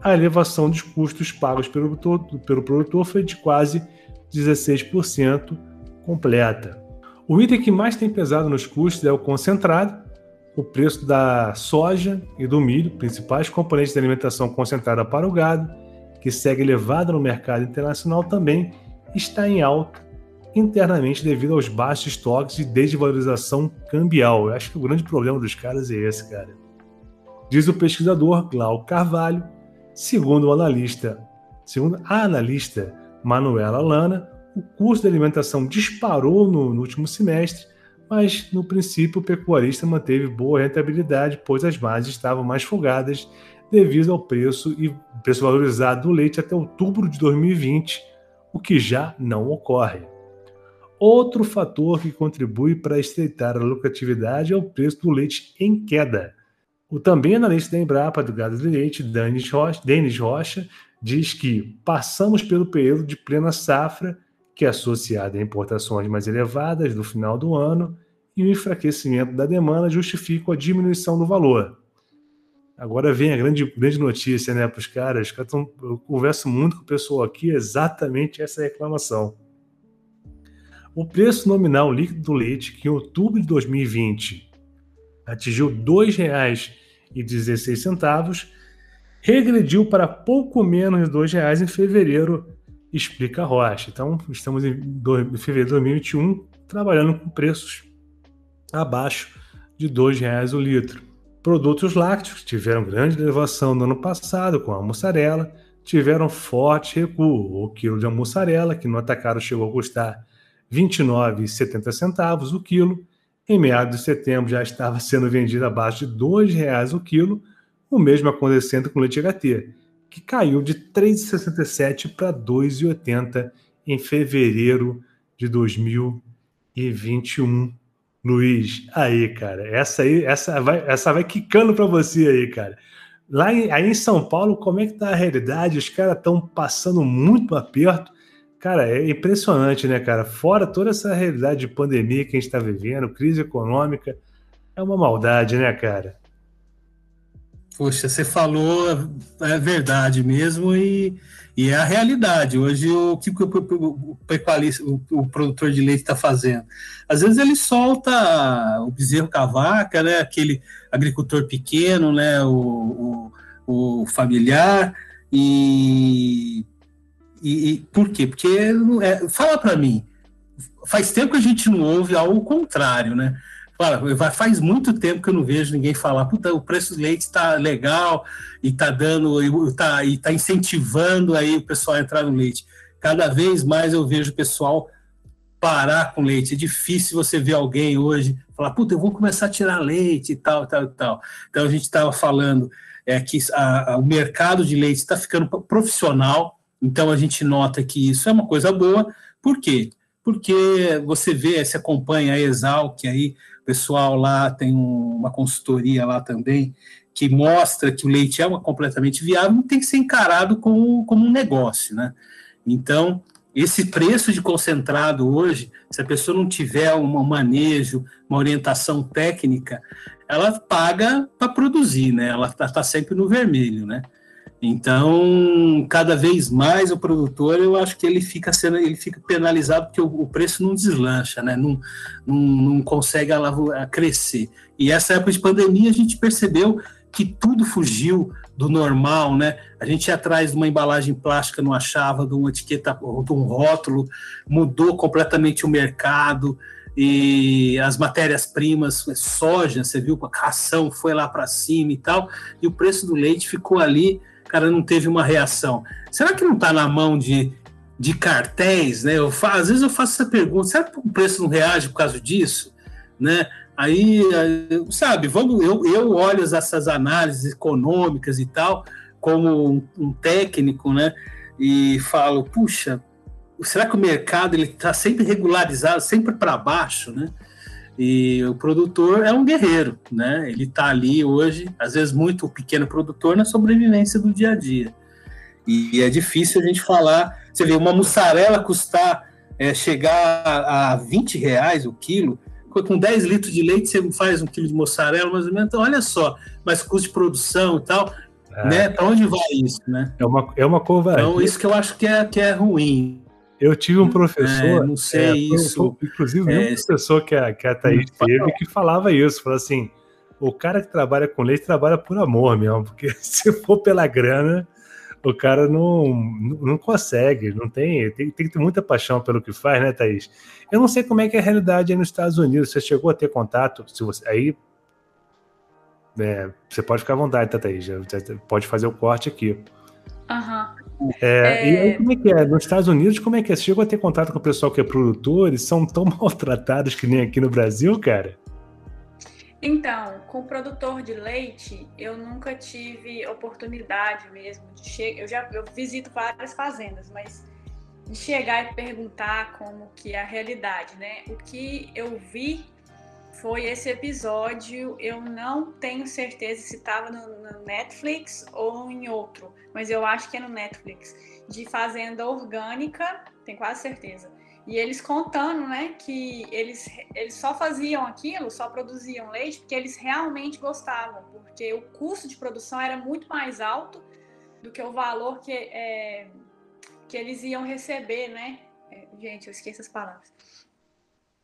[0.02, 1.98] a elevação dos custos pagos pelo,
[2.46, 3.82] pelo produtor foi de quase
[4.34, 5.58] 16%
[6.06, 6.81] completa.
[7.32, 10.04] O item que mais tem pesado nos custos é o concentrado,
[10.54, 15.74] o preço da soja e do milho, principais componentes da alimentação concentrada para o gado,
[16.20, 18.74] que segue elevado no mercado internacional também,
[19.16, 20.06] está em alta
[20.54, 24.48] internamente devido aos baixos estoques e desvalorização cambial.
[24.48, 26.50] Eu acho que o grande problema dos caras é esse, cara.
[27.50, 29.42] Diz o pesquisador Glauco Carvalho,
[29.96, 31.18] segundo o analista,
[31.66, 37.66] segundo a analista Manuela Lana, o custo da alimentação disparou no, no último semestre,
[38.10, 43.30] mas no princípio o pecuarista manteve boa rentabilidade, pois as margens estavam mais folgadas
[43.72, 44.94] devido ao preço e
[45.24, 48.02] preço valorizado do leite até outubro de 2020,
[48.52, 50.02] o que já não ocorre.
[51.00, 56.36] Outro fator que contribui para estreitar a lucratividade é o preço do leite em queda.
[56.90, 60.68] O também analista da Embrapa do gado de leite, Denis Rocha, Denis Rocha,
[61.02, 64.20] diz que passamos pelo período de plena safra
[64.56, 67.98] que é associada a importações mais elevadas do final do ano
[68.36, 71.78] e o enfraquecimento da demanda justificam a diminuição do valor.
[72.78, 75.34] Agora vem a grande, grande notícia né, para os caras.
[75.84, 79.38] eu converso muito com o pessoal aqui, exatamente essa reclamação.
[80.96, 84.50] O preço nominal líquido do leite, que em outubro de 2020
[85.26, 88.50] atingiu R$ 2,16,
[89.22, 92.58] regrediu para pouco menos de R$ 2,00 em fevereiro
[92.92, 93.90] explica a Rocha.
[93.90, 94.74] Então, estamos em
[95.38, 97.84] fevereiro de 2021 trabalhando com preços
[98.72, 99.38] abaixo
[99.78, 101.02] de R$ 2,00 o litro.
[101.44, 105.52] Produtos lácteos tiveram grande elevação no ano passado com a mussarela,
[105.84, 107.64] tiveram forte recuo.
[107.64, 110.26] O quilo de mussarela, que no atacado chegou a custar
[110.70, 113.06] R$ 29,70 o quilo,
[113.50, 117.42] em meados de setembro já estava sendo vendido abaixo de R$ 2,00 o quilo,
[117.90, 119.74] o mesmo acontecendo com leite HT,
[120.12, 123.52] que caiu de 3,67 para 2,80
[123.88, 125.02] em fevereiro
[125.38, 127.74] de 2021.
[128.24, 132.78] Luiz, aí, cara, essa aí, essa vai, essa vai quicando para você aí, cara.
[133.28, 135.80] Lá em, aí em São Paulo, como é que tá a realidade?
[135.80, 138.12] Os caras estão passando muito aperto.
[138.60, 140.24] Cara, é impressionante, né, cara?
[140.26, 144.16] Fora toda essa realidade de pandemia que a gente está vivendo, crise econômica,
[144.76, 146.21] é uma maldade, né, cara?
[147.82, 149.10] Poxa, você falou
[149.40, 151.20] é verdade mesmo e,
[151.58, 152.56] e é a realidade.
[152.56, 156.64] Hoje, o que o, o, o, o produtor de leite está fazendo?
[157.10, 158.12] Às vezes ele solta
[158.82, 160.20] o bezerro cavaca, né?
[160.20, 160.62] Aquele
[160.92, 162.44] agricultor pequeno, né?
[162.44, 163.32] O,
[163.66, 164.94] o, o familiar
[165.34, 166.64] e,
[167.42, 168.28] e, e, por quê?
[168.28, 168.48] Porque
[169.02, 170.06] é, fala para mim,
[170.86, 173.36] faz tempo que a gente não ouve algo contrário, né?
[174.32, 177.56] Faz muito tempo que eu não vejo ninguém falar, puta, o preço do leite está
[177.56, 178.26] legal
[178.62, 182.66] e está dando, está e tá incentivando aí o pessoal a entrar no leite.
[183.00, 184.90] Cada vez mais eu vejo o pessoal
[185.60, 186.56] parar com leite.
[186.56, 190.36] É difícil você ver alguém hoje falar, puta, eu vou começar a tirar leite e
[190.36, 191.22] tal, tal, tal.
[191.50, 192.70] Então a gente estava falando
[193.06, 197.84] é, que a, a, o mercado de leite está ficando profissional, então a gente nota
[197.84, 199.14] que isso é uma coisa boa.
[199.42, 199.92] Por quê?
[200.24, 206.22] Porque você vê, se acompanha a Exalc aí, pessoal lá tem um, uma consultoria lá
[206.22, 206.76] também,
[207.14, 211.26] que mostra que o leite é uma completamente viável, tem que ser encarado como, como
[211.26, 212.14] um negócio, né?
[212.66, 213.22] Então,
[213.54, 219.82] esse preço de concentrado hoje, se a pessoa não tiver um manejo, uma orientação técnica,
[220.28, 222.30] ela paga para produzir, né?
[222.30, 224.02] Ela está tá sempre no vermelho, né?
[224.62, 229.88] Então, cada vez mais o produtor, eu acho que ele fica sendo, ele fica penalizado
[229.88, 231.56] porque o, o preço não deslancha, né?
[231.56, 231.80] Não,
[232.26, 233.32] não, não consegue
[233.90, 234.50] crescer.
[234.78, 236.80] E essa época de pandemia a gente percebeu
[237.12, 239.58] que tudo fugiu do normal, né?
[239.80, 243.44] A gente ia atrás de uma embalagem plástica, não achava, de uma etiqueta, de um
[243.44, 244.08] rótulo,
[244.48, 246.58] mudou completamente o mercado
[246.96, 252.30] e as matérias-primas, soja, você viu, a ração foi lá para cima e tal,
[252.62, 254.22] e o preço do leite ficou ali,
[254.52, 255.82] cara, não teve uma reação.
[256.12, 257.54] Será que não está na mão de,
[257.98, 259.18] de cartéis, né?
[259.18, 262.20] Eu, às vezes eu faço essa pergunta, será que o preço não reage por causa
[262.20, 262.74] disso,
[263.18, 263.48] né?
[263.78, 264.22] Aí,
[264.92, 268.84] sabe, vamos, eu, eu olho essas análises econômicas e tal,
[269.22, 271.14] como um, um técnico, né?
[271.58, 273.02] E falo, puxa,
[273.64, 277.30] será que o mercado ele está sempre regularizado, sempre para baixo, né?
[277.98, 280.50] E o produtor é um guerreiro, né?
[280.50, 284.94] Ele está ali hoje, às vezes muito pequeno produtor na sobrevivência do dia a dia.
[285.68, 287.40] E é difícil a gente falar.
[287.54, 289.30] Você vê uma mussarela custar
[289.60, 292.40] é, chegar a 20 reais o quilo,
[292.72, 295.68] com 10 litros de leite você faz um quilo de mussarela, mais ou menos.
[295.68, 298.14] Então, olha só, mas custo de produção e tal,
[298.56, 298.68] é.
[298.68, 298.90] né?
[298.90, 300.14] Para onde vai isso, né?
[300.18, 301.24] É uma, é uma covardia.
[301.24, 303.22] Então, isso que eu acho que é, que é ruim.
[303.62, 305.96] Eu tive um professor, é, não sei é, isso.
[306.02, 309.92] Inclusive, é, um professor que a, que a Thaís teve que falava isso, falou assim,
[310.40, 314.68] o cara que trabalha com leite trabalha por amor mesmo, porque se for pela grana,
[315.24, 316.08] o cara não,
[316.60, 320.32] não consegue, não tem, tem, tem que ter muita paixão pelo que faz, né, Thaís?
[320.72, 322.72] Eu não sei como é que é a realidade aí nos Estados Unidos.
[322.72, 323.86] Você chegou a ter contato?
[323.88, 324.58] Se você, aí
[326.20, 327.88] é, você pode ficar à vontade, tá, Thaís?
[328.48, 329.52] Pode fazer o corte aqui.
[330.32, 330.81] Uhum.
[331.22, 331.72] É, é...
[331.72, 332.46] E aí, como é que é?
[332.46, 333.56] Nos Estados Unidos, como é que é?
[333.56, 335.48] Você chegou a ter contato com o pessoal que é produtor?
[335.48, 338.38] Eles são tão maltratados que nem aqui no Brasil, cara?
[339.62, 345.22] Então, com o produtor de leite, eu nunca tive oportunidade mesmo de chegar.
[345.22, 347.46] Eu já eu visito várias fazendas, mas
[348.08, 351.20] de chegar e perguntar como que é a realidade, né?
[351.30, 352.66] O que eu vi
[353.34, 354.96] foi esse episódio.
[355.00, 360.38] Eu não tenho certeza se estava no, Netflix ou em outro, mas eu acho que
[360.38, 361.16] é no Netflix.
[361.48, 364.32] De fazenda orgânica, tenho quase certeza
[364.68, 369.98] e eles contando, né, que eles, eles só faziam aquilo, só produziam leite porque eles
[369.98, 374.04] realmente gostavam, porque o custo de produção era muito mais alto
[374.62, 376.30] do que o valor que, é,
[377.08, 378.60] que eles iam receber, né?
[378.92, 380.32] É, gente, eu esqueço as palavras.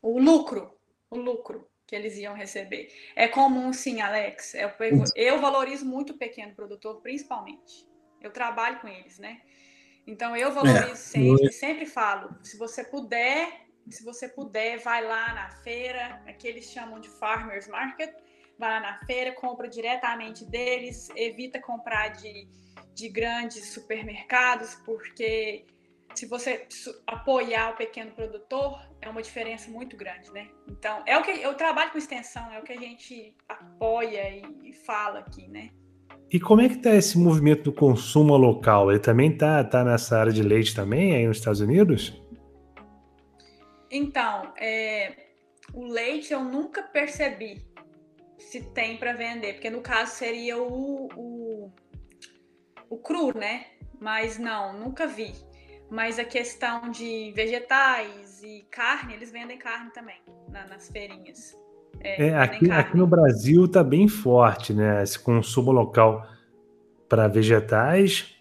[0.02, 0.72] O lucro,
[1.10, 2.94] o lucro que eles iam receber.
[3.16, 4.54] É comum, sim, Alex.
[4.54, 4.70] Eu,
[5.16, 7.88] eu valorizo muito o pequeno produtor, principalmente.
[8.22, 9.42] Eu trabalho com eles, né?
[10.06, 10.96] Então eu valorizo é.
[10.96, 16.66] sempre, sempre falo, se você puder, se você puder, vai lá na feira, que eles
[16.66, 18.14] chamam de farmers market,
[18.58, 22.48] vai lá na feira, compra diretamente deles, evita comprar de,
[22.94, 25.66] de grandes supermercados, porque
[26.16, 26.68] se você
[27.06, 30.48] apoiar o pequeno produtor, é uma diferença muito grande, né?
[30.68, 34.74] Então, é o que eu trabalho com extensão, é o que a gente apoia e,
[34.74, 35.70] fala aqui, né?
[36.32, 38.92] E como é que está esse movimento do consumo local?
[38.92, 42.22] Ele também está tá nessa área de leite também aí nos Estados Unidos?
[43.90, 45.28] Então, é,
[45.74, 47.66] o leite eu nunca percebi
[48.38, 51.72] se tem para vender, porque no caso seria o, o,
[52.90, 53.68] o, cru, né?
[54.00, 55.34] Mas não, nunca vi.
[55.90, 60.18] Mas a questão de vegetais e carne, eles vendem carne também
[60.50, 61.56] na, nas feirinhas.
[62.00, 65.02] É, é aqui, aqui, no Brasil está bem forte, né?
[65.02, 66.28] Esse consumo local
[67.08, 68.36] para vegetais,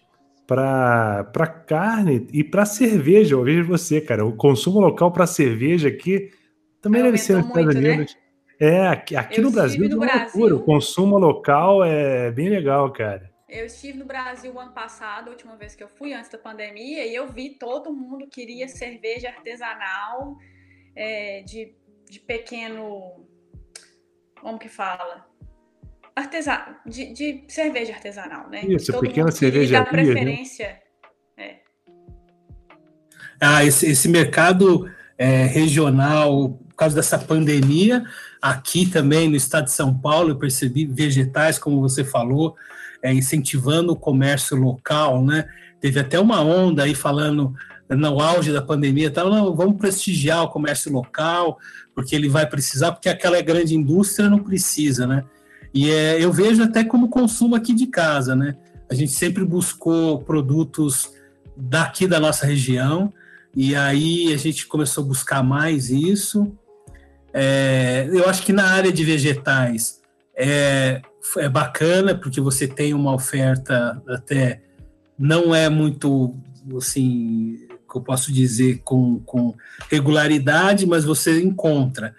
[0.45, 3.35] para carne e para cerveja.
[3.35, 4.25] Eu vejo você, cara.
[4.25, 6.31] O consumo local para cerveja aqui
[6.81, 7.89] também deve ser nos Estados né?
[7.93, 8.15] Unidos.
[8.15, 8.21] Né?
[8.59, 10.55] É, aqui, aqui no Brasil, no Brasil, loucura.
[10.55, 13.29] O consumo local é bem legal, cara.
[13.49, 16.37] Eu estive no Brasil o ano passado, a última vez que eu fui, antes da
[16.37, 20.37] pandemia, e eu vi todo mundo queria cerveja artesanal
[20.95, 21.73] é, de,
[22.09, 23.25] de pequeno
[24.41, 25.25] como que fala?
[26.15, 28.65] Artesano, de, de cerveja artesanal, né?
[28.65, 29.79] Isso, Todo pequena cerveja.
[29.79, 30.79] Dá preferência.
[31.37, 31.43] Né?
[31.45, 31.59] É.
[33.39, 38.03] Ah, esse, esse mercado é, regional por causa dessa pandemia.
[38.41, 42.55] Aqui também no estado de São Paulo, eu percebi vegetais, como você falou,
[43.07, 45.47] é, incentivando o comércio local, né?
[45.79, 47.53] Teve até uma onda aí falando
[47.89, 51.57] no auge da pandemia, tal, não, vamos prestigiar o comércio local,
[51.95, 55.23] porque ele vai precisar, porque aquela grande indústria não precisa, né?
[55.73, 58.55] E é, eu vejo até como consumo aqui de casa, né?
[58.89, 61.11] A gente sempre buscou produtos
[61.55, 63.13] daqui da nossa região,
[63.55, 66.51] e aí a gente começou a buscar mais isso.
[67.33, 70.01] É, eu acho que na área de vegetais
[70.37, 71.01] é,
[71.37, 74.61] é bacana, porque você tem uma oferta até
[75.17, 76.35] não é muito
[76.77, 79.55] assim que eu posso dizer com, com
[79.89, 82.13] regularidade, mas você encontra.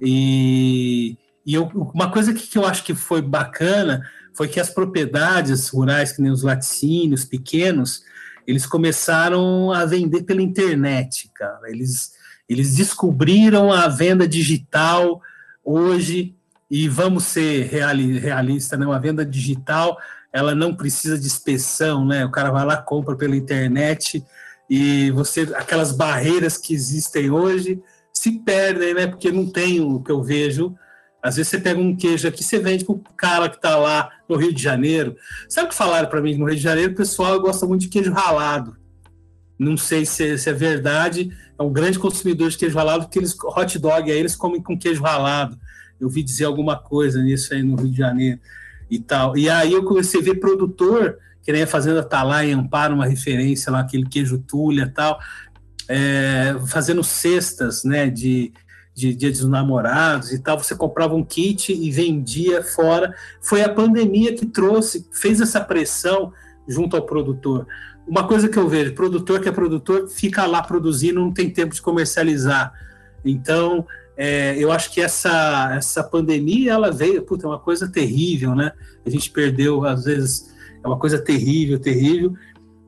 [0.00, 1.16] E,
[1.46, 4.02] e eu, uma coisa que, que eu acho que foi bacana
[4.34, 8.02] foi que as propriedades rurais, que nem os laticínios pequenos,
[8.46, 11.70] eles começaram a vender pela internet, cara.
[11.70, 12.12] Eles,
[12.48, 15.20] eles descobriram a venda digital
[15.62, 16.34] hoje,
[16.70, 18.86] e vamos ser reali, realista, né?
[18.86, 19.98] Uma venda digital,
[20.32, 22.24] ela não precisa de inspeção, né?
[22.24, 24.24] O cara vai lá, compra pela internet,
[24.68, 29.06] e você aquelas barreiras que existem hoje se perdem, né?
[29.08, 30.76] Porque não tem o que eu vejo.
[31.22, 34.10] Às vezes você pega um queijo aqui, você vende para o cara que está lá
[34.28, 35.16] no Rio de Janeiro.
[35.48, 36.92] Sabe o que falaram para mim no Rio de Janeiro?
[36.92, 38.76] O pessoal gosta muito de queijo ralado.
[39.58, 41.30] Não sei se, se, é verdade.
[41.58, 44.78] É um grande consumidor de queijo ralado, porque eles hot dog aí eles comem com
[44.78, 45.58] queijo ralado.
[46.00, 48.40] Eu vi dizer alguma coisa nisso aí no Rio de Janeiro
[48.90, 49.36] e tal.
[49.36, 52.94] E aí eu comecei a ver produtor que nem a Fazenda tá lá em Amparo,
[52.94, 55.18] uma referência lá, aquele queijo tulha e tal,
[55.88, 58.52] é, fazendo cestas, né, de,
[58.94, 63.14] de Dia dos Namorados e tal, você comprava um kit e vendia fora.
[63.40, 66.32] Foi a pandemia que trouxe, fez essa pressão
[66.68, 67.66] junto ao produtor.
[68.06, 71.74] Uma coisa que eu vejo, produtor que é produtor fica lá produzindo, não tem tempo
[71.74, 72.72] de comercializar.
[73.24, 73.86] Então,
[74.22, 78.70] é, eu acho que essa, essa pandemia, ela veio, puta, é uma coisa terrível, né?
[79.02, 80.54] A gente perdeu, às vezes,
[80.84, 82.34] é uma coisa terrível, terrível.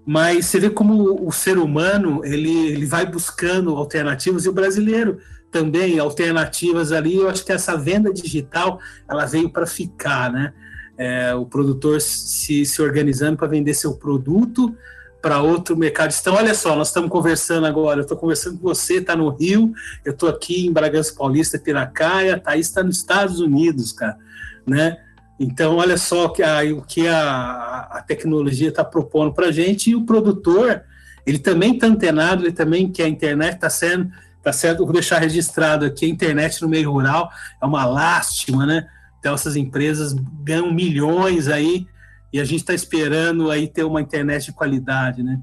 [0.05, 5.21] Mas você vê como o ser humano ele, ele vai buscando alternativas e o brasileiro
[5.51, 7.17] também alternativas ali.
[7.17, 8.79] Eu acho que essa venda digital
[9.09, 10.53] ela veio para ficar, né?
[10.99, 14.77] É, o produtor se, se organizando para vender seu produto
[15.23, 16.13] para outro mercado.
[16.21, 18.01] Então, olha só, nós estamos conversando agora.
[18.01, 19.73] Eu estou conversando com você, está no Rio,
[20.05, 24.19] eu estou aqui em Bragança Paulista, Piracaia, Thaís está nos Estados Unidos, cara,
[24.67, 24.99] né?
[25.39, 29.91] Então, olha só que a, o que a, a tecnologia está propondo para a gente
[29.91, 30.83] e o produtor,
[31.25, 34.11] ele também está antenado, ele também que a internet está sendo,
[34.43, 38.87] tá certo, vou deixar registrado aqui, a internet no meio rural é uma lástima, né?
[39.19, 40.13] Então, essas empresas
[40.43, 41.87] ganham milhões aí
[42.33, 45.41] e a gente está esperando aí ter uma internet de qualidade, né?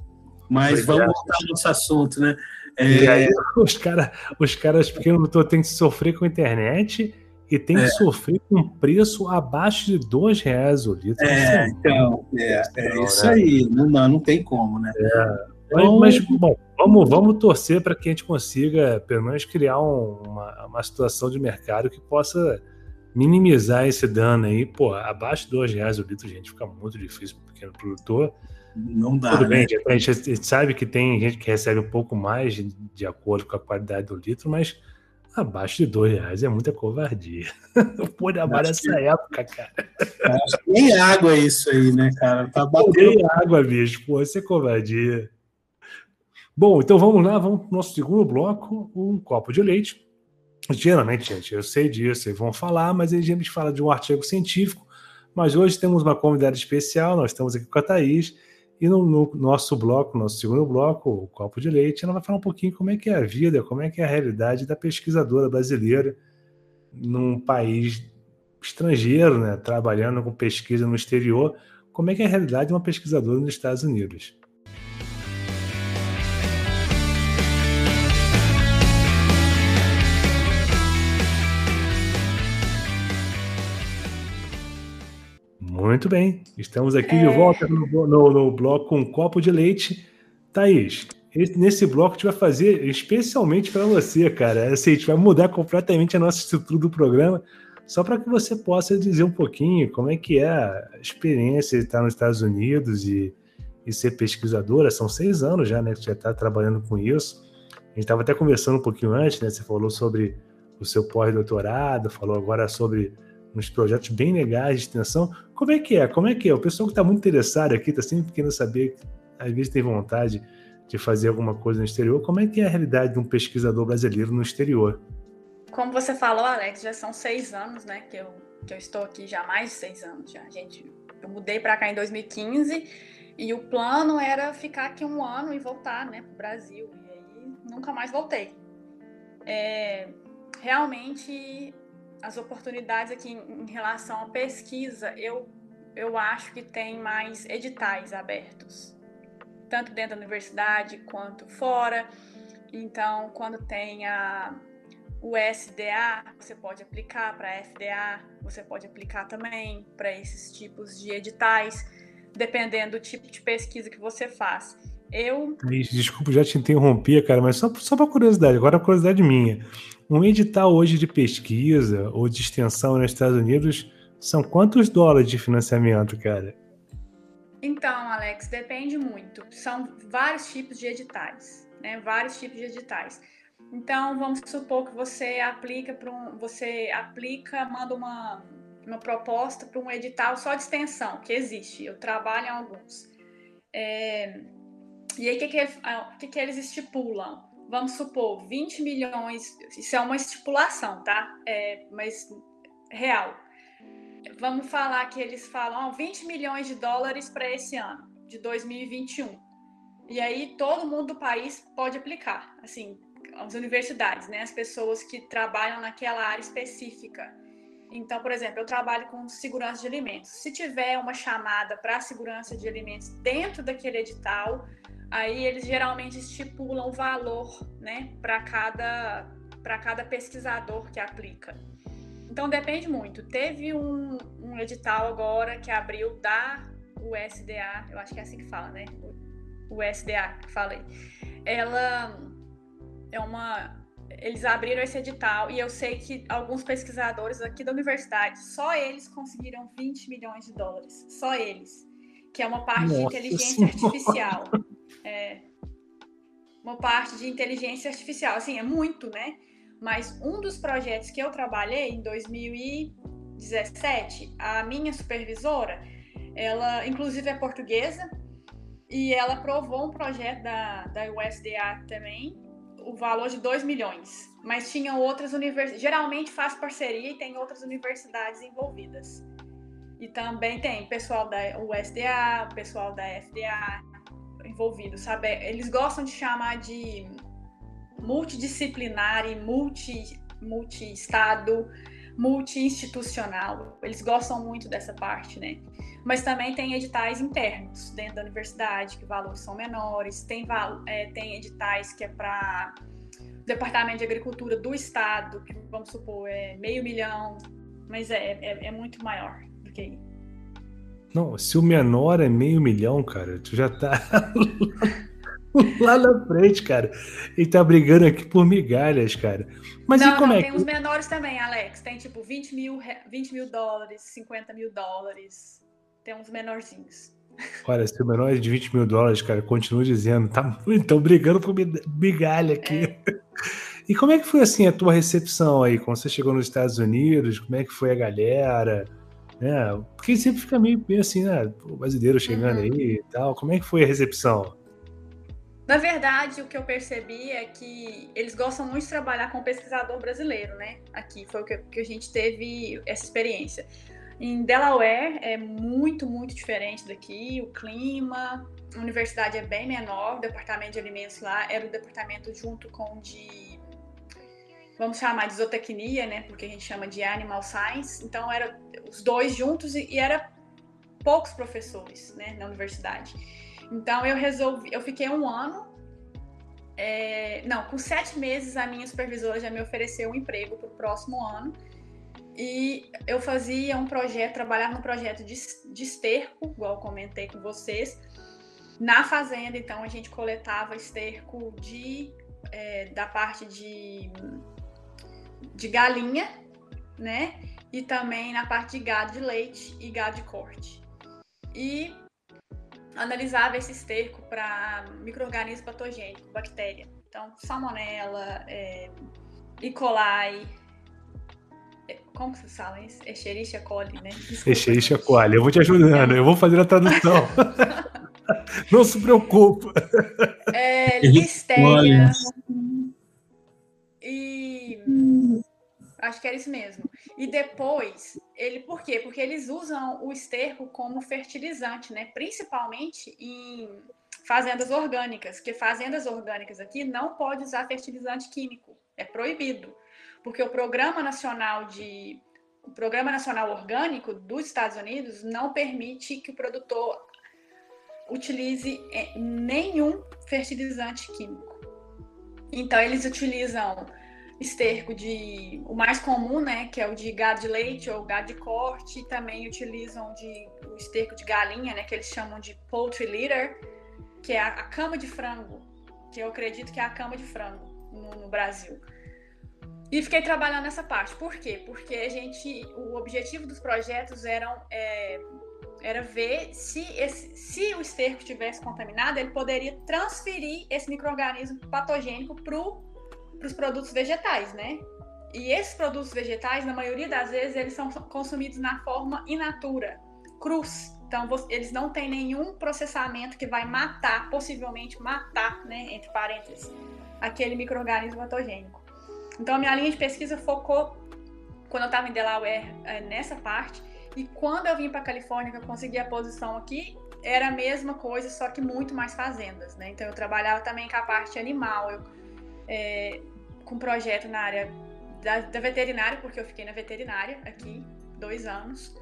[0.49, 0.97] Mas Obrigado.
[0.97, 2.35] vamos voltar ao nosso assunto, né?
[2.77, 2.87] É...
[2.87, 7.13] E aí, os, cara, os caras pequenos têm que sofrer com a internet
[7.51, 7.81] e tem é.
[7.81, 11.25] que sofrer com preço abaixo de dois reais o litro.
[11.25, 13.33] É, então, é, é isso né?
[13.33, 13.67] aí.
[13.69, 14.91] Não, não, não tem como, né?
[14.95, 15.59] É.
[15.71, 20.23] Então, mas, bom, vamos, vamos torcer para que a gente consiga, pelo menos, criar um,
[20.25, 22.59] uma, uma situação de mercado que possa
[23.19, 24.65] minimizar esse dano aí.
[24.65, 28.33] Pô, abaixo de dois reais o litro, gente, fica muito difícil para o pequeno produtor.
[28.75, 29.31] Não dá.
[29.31, 29.77] Tudo bem, né?
[29.87, 32.63] a, gente, a gente sabe que tem gente que recebe um pouco mais de,
[32.93, 34.79] de acordo com a qualidade do litro, mas
[35.35, 37.45] Abaixo de dois reais é muita covardia.
[38.17, 38.89] Pô, amar nessa que...
[38.89, 39.71] época, cara.
[40.43, 42.49] Acho que nem água é isso aí, né, cara?
[42.49, 43.15] Tá batendo.
[43.15, 44.05] Nem água, bicho.
[44.05, 45.29] Pô, isso é covardia.
[46.57, 50.05] Bom, então vamos lá, vamos para o nosso segundo bloco, um copo de leite.
[50.71, 54.23] Geralmente, gente, eu sei disso, vocês vão falar, mas a gente fala de um artigo
[54.23, 54.87] científico.
[55.33, 58.35] Mas hoje temos uma convidada especial, nós estamos aqui com a Thaís,
[58.79, 62.37] e no, no, nosso bloco, nosso segundo bloco, o Copo de Leite, ela vai falar
[62.37, 64.75] um pouquinho como é que é a vida, como é que é a realidade da
[64.75, 66.15] pesquisadora brasileira
[66.93, 68.03] num país
[68.61, 71.55] estrangeiro, né, trabalhando com pesquisa no exterior,
[71.91, 74.37] como é que é a realidade de uma pesquisadora nos Estados Unidos.
[85.89, 87.27] Muito bem, estamos aqui é...
[87.27, 90.07] de volta no, no, no, bloco Um Copo de Leite.
[90.53, 94.71] Thaís, esse, nesse bloco a gente vai fazer especialmente para você, cara.
[94.71, 97.41] Assim, a gente vai mudar completamente a nossa estrutura do programa,
[97.87, 101.85] só para que você possa dizer um pouquinho como é que é a experiência de
[101.85, 103.33] estar nos Estados Unidos e,
[103.83, 104.91] e ser pesquisadora.
[104.91, 107.43] São seis anos já, né, que você já está trabalhando com isso.
[107.73, 109.49] A gente estava até conversando um pouquinho antes, né?
[109.49, 110.37] Você falou sobre
[110.79, 113.11] o seu pós-doutorado, falou agora sobre
[113.55, 115.31] uns projetos bem legais de extensão.
[115.55, 116.07] Como é que é?
[116.07, 116.53] Como é que é?
[116.53, 118.95] O pessoal que está muito interessado aqui está sempre querendo saber,
[119.37, 120.41] às vezes tem vontade
[120.87, 122.21] de fazer alguma coisa no exterior.
[122.21, 124.99] Como é que é a realidade de um pesquisador brasileiro no exterior?
[125.71, 128.33] Como você falou, Alex, já são seis anos, né, que eu,
[128.65, 130.49] que eu estou aqui, já mais de seis anos já.
[130.49, 130.85] Gente,
[131.21, 132.89] eu mudei para cá em 2015
[133.37, 136.89] e o plano era ficar aqui um ano e voltar, né, para o Brasil.
[137.05, 138.55] E aí nunca mais voltei.
[139.45, 140.09] É,
[140.59, 141.73] realmente
[142.21, 145.47] as oportunidades aqui em, relação à pesquisa, eu,
[145.95, 148.95] eu acho que tem mais editais abertos,
[149.69, 152.07] tanto dentro da universidade quanto fora.
[152.71, 154.53] Então, quando tem a,
[155.21, 160.99] o SDA, você pode aplicar para a FDA, você pode aplicar também para esses tipos
[160.99, 161.85] de editais,
[162.35, 164.77] dependendo do tipo de pesquisa que você faz.
[165.11, 165.57] Eu.
[165.63, 169.65] Desculpa, já te interrompi, cara, mas só, só para curiosidade, agora a curiosidade minha.
[170.11, 175.37] Um edital hoje de pesquisa ou de extensão nos Estados Unidos são quantos dólares de
[175.37, 176.57] financiamento, cara?
[177.61, 179.45] Então, Alex, depende muito.
[179.51, 181.99] São vários tipos de editais, né?
[181.99, 183.21] Vários tipos de editais.
[183.71, 188.43] Então, vamos supor que você aplica para um, você aplica, manda uma,
[188.87, 191.85] uma proposta para um edital só de extensão, que existe.
[191.85, 193.07] Eu trabalho em alguns.
[193.71, 194.41] É,
[195.19, 195.67] e aí, o que, que,
[196.19, 197.47] que, que eles estipulam?
[197.69, 201.39] Vamos supor, 20 milhões, isso é uma estipulação, tá?
[201.45, 202.27] É, mas
[202.91, 203.37] real.
[204.39, 209.39] Vamos falar que eles falam ó, 20 milhões de dólares para esse ano, de 2021.
[210.09, 212.99] E aí todo mundo do país pode aplicar, assim,
[213.35, 214.41] as universidades, né?
[214.41, 217.31] As pessoas que trabalham naquela área específica.
[217.91, 220.31] Então, por exemplo, eu trabalho com segurança de alimentos.
[220.31, 224.67] Se tiver uma chamada para segurança de alimentos dentro daquele edital,
[225.11, 229.27] aí eles geralmente estipulam o valor né, para cada,
[229.63, 231.59] cada pesquisador que aplica.
[232.29, 233.23] Então depende muito.
[233.27, 236.67] Teve um, um edital agora que abriu da
[237.01, 238.85] USDA, eu acho que é assim que fala, né?
[239.69, 240.81] USDA que falei.
[241.45, 242.19] Ela
[243.11, 243.77] é uma.
[244.09, 249.07] Eles abriram esse edital e eu sei que alguns pesquisadores aqui da universidade, só eles
[249.07, 251.05] conseguiram 20 milhões de dólares.
[251.09, 251.87] Só eles.
[252.33, 253.73] Que é uma parte Nossa de inteligência senhora.
[253.73, 254.43] artificial.
[255.03, 255.41] É,
[256.63, 258.37] uma parte de inteligência artificial.
[258.37, 259.35] Assim, é muito, né?
[259.81, 265.81] Mas um dos projetos que eu trabalhei em 2017, a minha supervisora,
[266.35, 268.11] ela inclusive é portuguesa,
[268.89, 272.35] e ela aprovou um projeto da, da USDA também,
[272.81, 274.27] o valor de 2 milhões.
[274.43, 279.23] Mas tinha outras universidades, geralmente faz parceria e tem outras universidades envolvidas.
[279.99, 283.83] E também tem pessoal da USDA, pessoal da FDA,
[284.45, 285.27] envolvido, sabe?
[285.45, 287.07] Eles gostam de chamar de
[288.01, 291.67] multidisciplinar e multi, multi-estado,
[292.17, 293.77] multi-institucional.
[293.83, 295.59] Eles gostam muito dessa parte, né?
[296.05, 300.47] Mas também tem editais internos dentro da universidade, que valores são menores, tem,
[300.87, 302.73] é, tem editais que é para
[303.45, 307.37] Departamento de Agricultura do Estado, que vamos supor é meio milhão,
[307.87, 309.99] mas é, é, é muito maior do que.
[311.13, 313.99] Não, se o menor é meio milhão, cara, tu já tá
[315.79, 316.91] lá na frente, cara.
[317.37, 319.47] E tá brigando aqui por migalhas, cara.
[319.87, 320.57] Mas não, e como não, é tem que...
[320.57, 321.81] os menores também, Alex.
[321.81, 322.79] Tem tipo 20 mil,
[323.09, 325.61] 20 mil dólares, 50 mil dólares.
[326.03, 327.11] Tem uns menorzinhos.
[327.65, 331.39] Olha, se o menor é de 20 mil dólares, cara, continua dizendo, tá Estão brigando
[331.39, 331.55] por
[331.87, 332.83] migalha aqui.
[332.83, 333.19] É.
[333.87, 335.79] E como é que foi assim a tua recepção aí?
[335.79, 338.85] Quando você chegou nos Estados Unidos, como é que foi a galera?
[339.39, 339.83] Né?
[339.95, 341.51] Porque sempre fica meio, meio assim, né?
[341.63, 342.63] O brasileiro chegando uhum.
[342.63, 343.35] aí e tal.
[343.35, 344.57] Como é que foi a recepção?
[345.67, 349.99] Na verdade, o que eu percebi é que eles gostam muito de trabalhar com pesquisador
[349.99, 350.79] brasileiro, né?
[350.93, 353.67] Aqui foi o que, que a gente teve essa experiência.
[354.19, 357.39] Em Delaware é muito, muito diferente daqui.
[357.41, 360.17] O clima, a universidade é bem menor.
[360.17, 363.59] O departamento de alimentos lá era o departamento junto com o de
[364.79, 366.21] vamos chamar de zootecnia, né?
[366.21, 368.03] Porque a gente chama de animal science.
[368.03, 368.57] Então era
[368.89, 370.31] os dois juntos e, e era
[371.03, 373.13] poucos professores, né, na universidade.
[373.71, 375.67] Então eu resolvi, eu fiquei um ano,
[376.75, 380.71] é, não, com sete meses a minha supervisora já me ofereceu um emprego para o
[380.71, 381.53] próximo ano
[382.35, 385.35] e eu fazia um projeto, trabalhava no projeto de,
[385.73, 387.99] de esterco, igual comentei com vocês,
[388.79, 389.57] na fazenda.
[389.57, 392.13] Então a gente coletava esterco de
[392.51, 394.09] é, da parte de
[395.55, 396.29] de galinha,
[396.97, 397.35] né?
[397.71, 400.81] E também na parte de gado de leite e gado de corte.
[401.53, 401.93] E
[402.95, 406.87] analisava esse esterco para microorganismo patogênico, bactéria.
[407.07, 408.89] Então, salmonella, é,
[409.61, 409.71] E.
[409.71, 410.47] coli,
[411.87, 412.99] é, como que se fala isso?
[413.05, 414.09] Escherichia coli, né?
[414.45, 415.35] Escherichia coli.
[415.35, 417.27] Eu vou te ajudando, eu vou fazer a tradução.
[418.71, 419.73] Não se preocupa.
[420.53, 422.11] É, é,
[426.01, 426.89] Acho que era isso mesmo.
[427.17, 428.99] E depois, ele por quê?
[428.99, 432.05] Porque eles usam o esterco como fertilizante, né?
[432.13, 433.69] Principalmente em
[434.25, 439.75] fazendas orgânicas, que fazendas orgânicas aqui não pode usar fertilizante químico, é proibido,
[440.23, 442.21] porque o Programa Nacional de
[442.63, 446.99] o Programa Nacional Orgânico dos Estados Unidos não permite que o produtor
[448.09, 451.59] utilize é, nenhum fertilizante químico.
[452.51, 453.87] Então eles utilizam
[454.39, 458.27] esterco de o mais comum, né, que é o de gado de leite ou gado
[458.27, 462.55] de corte, e também utilizam de o esterco de galinha, né, que eles chamam de
[462.69, 463.59] poultry litter,
[464.23, 465.61] que é a, a cama de frango,
[466.13, 468.79] que eu acredito que é a cama de frango no, no Brasil.
[469.91, 471.15] E fiquei trabalhando nessa parte.
[471.15, 471.63] Por quê?
[471.65, 475.19] Porque a gente, o objetivo dos projetos eram, é,
[475.81, 482.35] era ver se, esse, se o esterco estivesse contaminado, ele poderia transferir esse microorganismo patogênico
[482.35, 482.55] para
[483.47, 484.79] os produtos vegetais, né?
[485.33, 489.99] E esses produtos vegetais, na maioria das vezes, eles são consumidos na forma in natura,
[490.39, 490.95] cruz.
[491.07, 496.71] Então, eles não têm nenhum processamento que vai matar, possivelmente matar, né, entre parênteses,
[497.19, 498.81] aquele microorganismo patogênico.
[499.39, 500.97] Então, a minha linha de pesquisa focou,
[501.69, 503.81] quando eu estava em Delaware, é, nessa parte,
[504.15, 507.51] e quando eu vim para a Califórnia, que eu consegui a posição aqui, era a
[507.51, 509.89] mesma coisa, só que muito mais fazendas, né?
[509.89, 512.03] Então, eu trabalhava também com a parte animal, eu,
[512.69, 513.19] é,
[513.65, 514.71] com projeto na área
[515.21, 517.83] da, da veterinária, porque eu fiquei na veterinária aqui
[518.17, 518.95] dois anos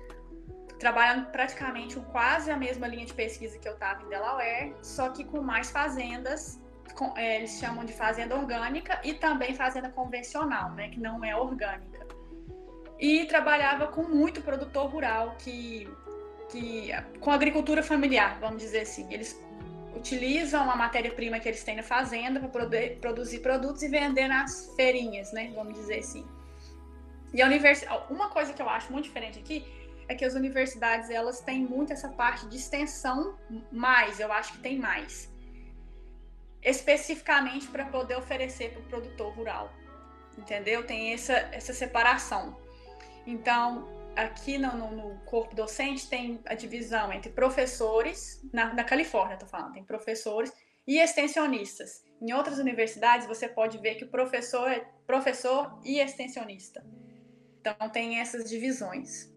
[0.80, 5.24] trabalhando praticamente quase a mesma linha de pesquisa que eu estava em Delaware, só que
[5.24, 6.60] com mais fazendas,
[6.96, 11.36] com, é, eles chamam de fazenda orgânica e também fazenda convencional, né, que não é
[11.36, 12.06] orgânica.
[13.00, 15.88] E trabalhava com muito produtor rural que,
[16.50, 16.90] que
[17.20, 19.12] com agricultura familiar, vamos dizer assim.
[19.14, 19.40] Eles
[19.98, 24.74] utilizam a matéria-prima que eles têm na fazenda para poder produzir produtos e vender nas
[24.76, 26.26] feirinhas, né, vamos dizer assim.
[27.34, 29.66] E a universidade, uma coisa que eu acho muito diferente aqui
[30.08, 33.38] é que as universidades elas têm muito essa parte de extensão
[33.72, 35.30] mais, eu acho que tem mais.
[36.64, 39.74] Especificamente para poder oferecer para o produtor rural.
[40.38, 40.86] Entendeu?
[40.86, 42.58] Tem essa, essa separação.
[43.26, 49.36] Então, aqui no, no, no, corpo docente tem a divisão entre professores, na, na Califórnia,
[49.36, 50.52] estou falando, tem professores
[50.88, 52.04] e extensionistas.
[52.20, 56.84] Em outras universidades, você pode ver que o professor é professor e extensionista.
[57.62, 59.32] Então, tem essas divisões.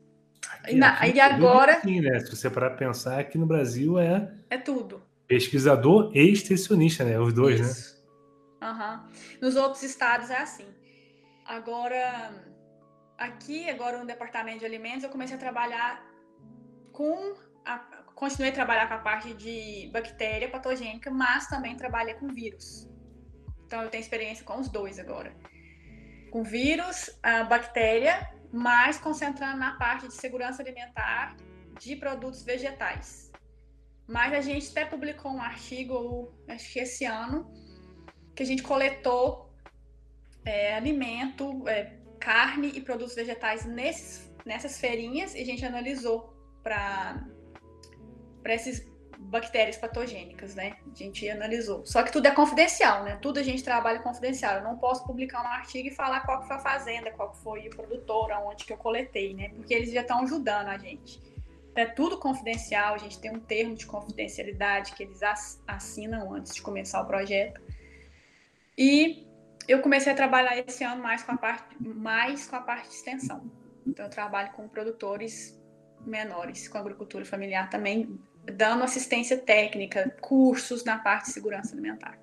[0.63, 1.77] Aqui, Na, aqui, e agora.
[1.77, 2.19] Assim, né?
[2.21, 4.33] Se você parar pensar, aqui no Brasil é.
[4.49, 5.03] É tudo.
[5.27, 7.19] Pesquisador e extensionista, né?
[7.21, 7.67] Os dois, né?
[7.67, 8.03] Isso.
[8.61, 8.71] né?
[8.71, 9.11] Uhum.
[9.43, 10.67] Nos outros estados é assim.
[11.45, 12.33] Agora,
[13.21, 16.05] aqui, agora no departamento de alimentos, eu comecei a trabalhar
[16.93, 17.37] com.
[17.65, 17.79] A,
[18.15, 22.89] continuei a trabalhar com a parte de bactéria patogênica, mas também trabalhei com vírus.
[23.67, 25.33] Então, eu tenho experiência com os dois agora.
[26.33, 31.37] Com vírus, a bactéria mas concentrando na parte de segurança alimentar
[31.79, 33.31] de produtos vegetais.
[34.07, 37.51] Mas a gente até publicou um artigo, acho que esse ano,
[38.35, 39.55] que a gente coletou
[40.45, 47.25] é, alimento, é, carne e produtos vegetais nesses, nessas feirinhas e a gente analisou para
[48.45, 50.77] esses bactérias patogênicas, né?
[50.91, 51.85] A gente analisou.
[51.85, 53.19] Só que tudo é confidencial, né?
[53.21, 54.57] Tudo a gente trabalha confidencial.
[54.57, 57.71] Eu não posso publicar um artigo e falar qual foi a fazenda, qual foi o
[57.71, 59.51] produtor, aonde que eu coletei, né?
[59.51, 61.21] Porque eles já estão ajudando a gente.
[61.75, 65.21] É tudo confidencial, a gente tem um termo de confidencialidade que eles
[65.67, 67.61] assinam antes de começar o projeto.
[68.77, 69.30] E
[69.71, 72.95] eu comecei a trabalhar esse ano mais com a parte, mais com a parte de
[72.97, 73.51] extensão.
[73.87, 75.57] Então eu trabalho com produtores
[76.05, 78.19] menores, com agricultura familiar também,
[78.57, 82.19] dando assistência técnica, cursos na parte de segurança alimentar.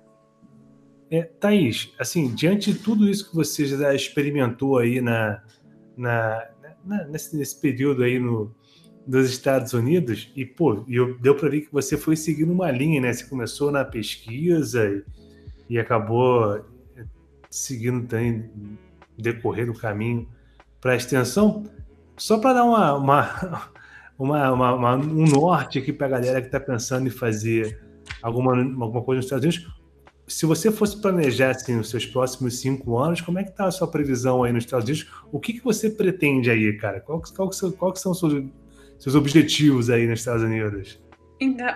[1.10, 5.42] É, Thaís, assim, diante de tudo isso que você já experimentou aí na,
[5.96, 6.50] na,
[6.84, 8.54] na nesse, nesse, período aí no,
[9.06, 13.00] dos Estados Unidos, e pô, eu, deu para ver que você foi seguindo uma linha,
[13.00, 13.10] né?
[13.10, 15.02] Você começou na pesquisa e,
[15.70, 16.62] e acabou
[17.50, 18.50] seguindo também
[19.16, 20.28] decorrer do caminho
[20.80, 21.64] para a extensão.
[22.16, 22.94] Só para dar uma,
[24.18, 27.80] uma, uma, uma, um norte aqui para a galera que está pensando em fazer
[28.22, 29.78] alguma, alguma coisa nos Estados Unidos.
[30.26, 33.70] Se você fosse planejar assim, os seus próximos cinco anos, como é que está a
[33.70, 35.10] sua previsão aí nos Estados Unidos?
[35.32, 37.00] O que, que você pretende aí, cara?
[37.00, 38.44] Qual, qual, qual, qual são os seus,
[38.98, 41.00] seus objetivos aí nos Estados Unidos?
[41.40, 41.66] Então,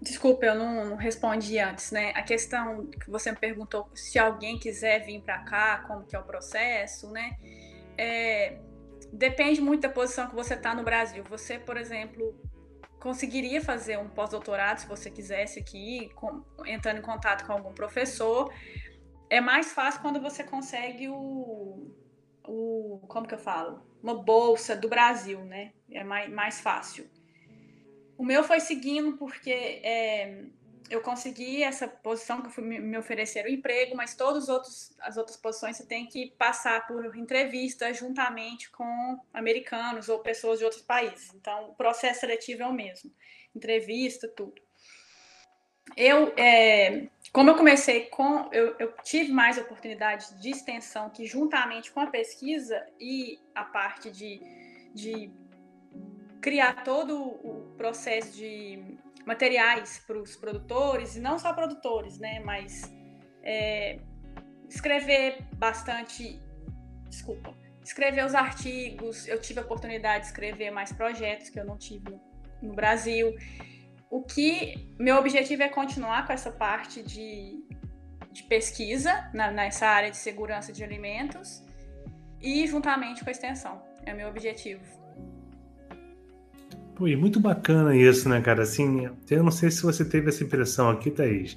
[0.00, 2.12] desculpa, eu não, não, respondi antes, né?
[2.14, 6.18] A questão que você me perguntou se alguém quiser vir para cá, como que é
[6.18, 7.36] o processo, né?
[7.96, 8.58] É,
[9.12, 11.24] depende muito da posição que você está no Brasil.
[11.24, 12.34] Você, por exemplo,
[13.00, 18.52] conseguiria fazer um pós-doutorado se você quisesse aqui, com, entrando em contato com algum professor.
[19.30, 21.90] É mais fácil quando você consegue o,
[22.46, 23.82] o como que eu falo?
[24.02, 25.72] Uma bolsa do Brasil, né?
[25.90, 27.08] É mais, mais fácil.
[28.18, 30.42] O meu foi seguindo porque é,
[30.90, 34.48] eu consegui essa posição que fui, me ofereceram emprego, mas todas
[35.00, 40.64] as outras posições você tem que passar por entrevista juntamente com americanos ou pessoas de
[40.64, 41.32] outros países.
[41.32, 43.12] Então, o processo seletivo é o mesmo.
[43.54, 44.60] Entrevista, tudo.
[45.96, 51.92] Eu, é, como eu comecei com, eu, eu, tive mais oportunidades de extensão que juntamente
[51.92, 54.40] com a pesquisa e a parte de,
[54.92, 55.30] de
[56.40, 62.40] criar todo o processo de materiais para os produtores, e não só produtores, né?
[62.40, 62.90] Mas
[63.42, 63.98] é,
[64.68, 66.40] escrever bastante.
[67.08, 67.54] Desculpa.
[67.82, 72.20] Escrever os artigos, eu tive a oportunidade de escrever mais projetos que eu não tive
[72.60, 73.34] no, Brasil.
[74.10, 77.64] O que meu objetivo é continuar com essa parte de,
[78.30, 81.64] de pesquisa na, nessa área de segurança de alimentos
[82.42, 83.82] e juntamente com a extensão.
[84.04, 84.84] É meu objetivo.
[86.98, 88.64] Pô, muito bacana isso, né, cara?
[88.64, 91.56] Assim, eu não sei se você teve essa impressão aqui, Thaís.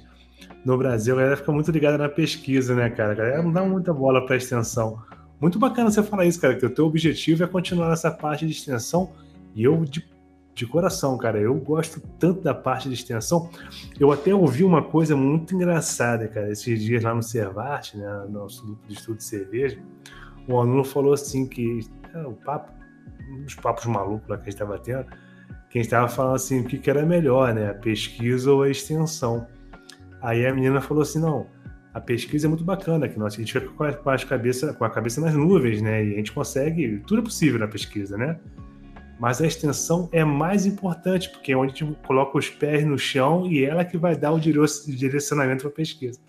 [0.64, 3.10] No Brasil, a galera fica muito ligada na pesquisa, né, cara?
[3.10, 5.02] A galera não dá muita bola para extensão.
[5.40, 8.52] Muito bacana você falar isso, cara, que o teu objetivo é continuar nessa parte de
[8.52, 9.10] extensão.
[9.52, 10.08] E eu, de,
[10.54, 13.50] de coração, cara, eu gosto tanto da parte de extensão.
[13.98, 18.42] Eu até ouvi uma coisa muito engraçada, cara, esses dias lá no Servarte, né, no
[18.42, 19.76] nosso grupo de estudo de cerveja.
[20.48, 21.80] Um aluno falou assim que
[22.14, 22.72] é, o papo,
[23.44, 25.04] uns papos malucos lá que a gente estava tendo,
[25.72, 27.70] quem estava falando assim, o que, que era melhor, né?
[27.70, 29.46] A pesquisa ou a extensão.
[30.20, 31.46] Aí a menina falou assim, não,
[31.94, 34.74] a pesquisa é muito bacana, que nós, a gente fica com a, com, as cabeça,
[34.74, 36.04] com a cabeça nas nuvens, né?
[36.04, 38.38] E a gente consegue, tudo é possível na pesquisa, né?
[39.18, 42.98] Mas a extensão é mais importante, porque é onde a gente coloca os pés no
[42.98, 46.20] chão e ela que vai dar o direcionamento para a pesquisa.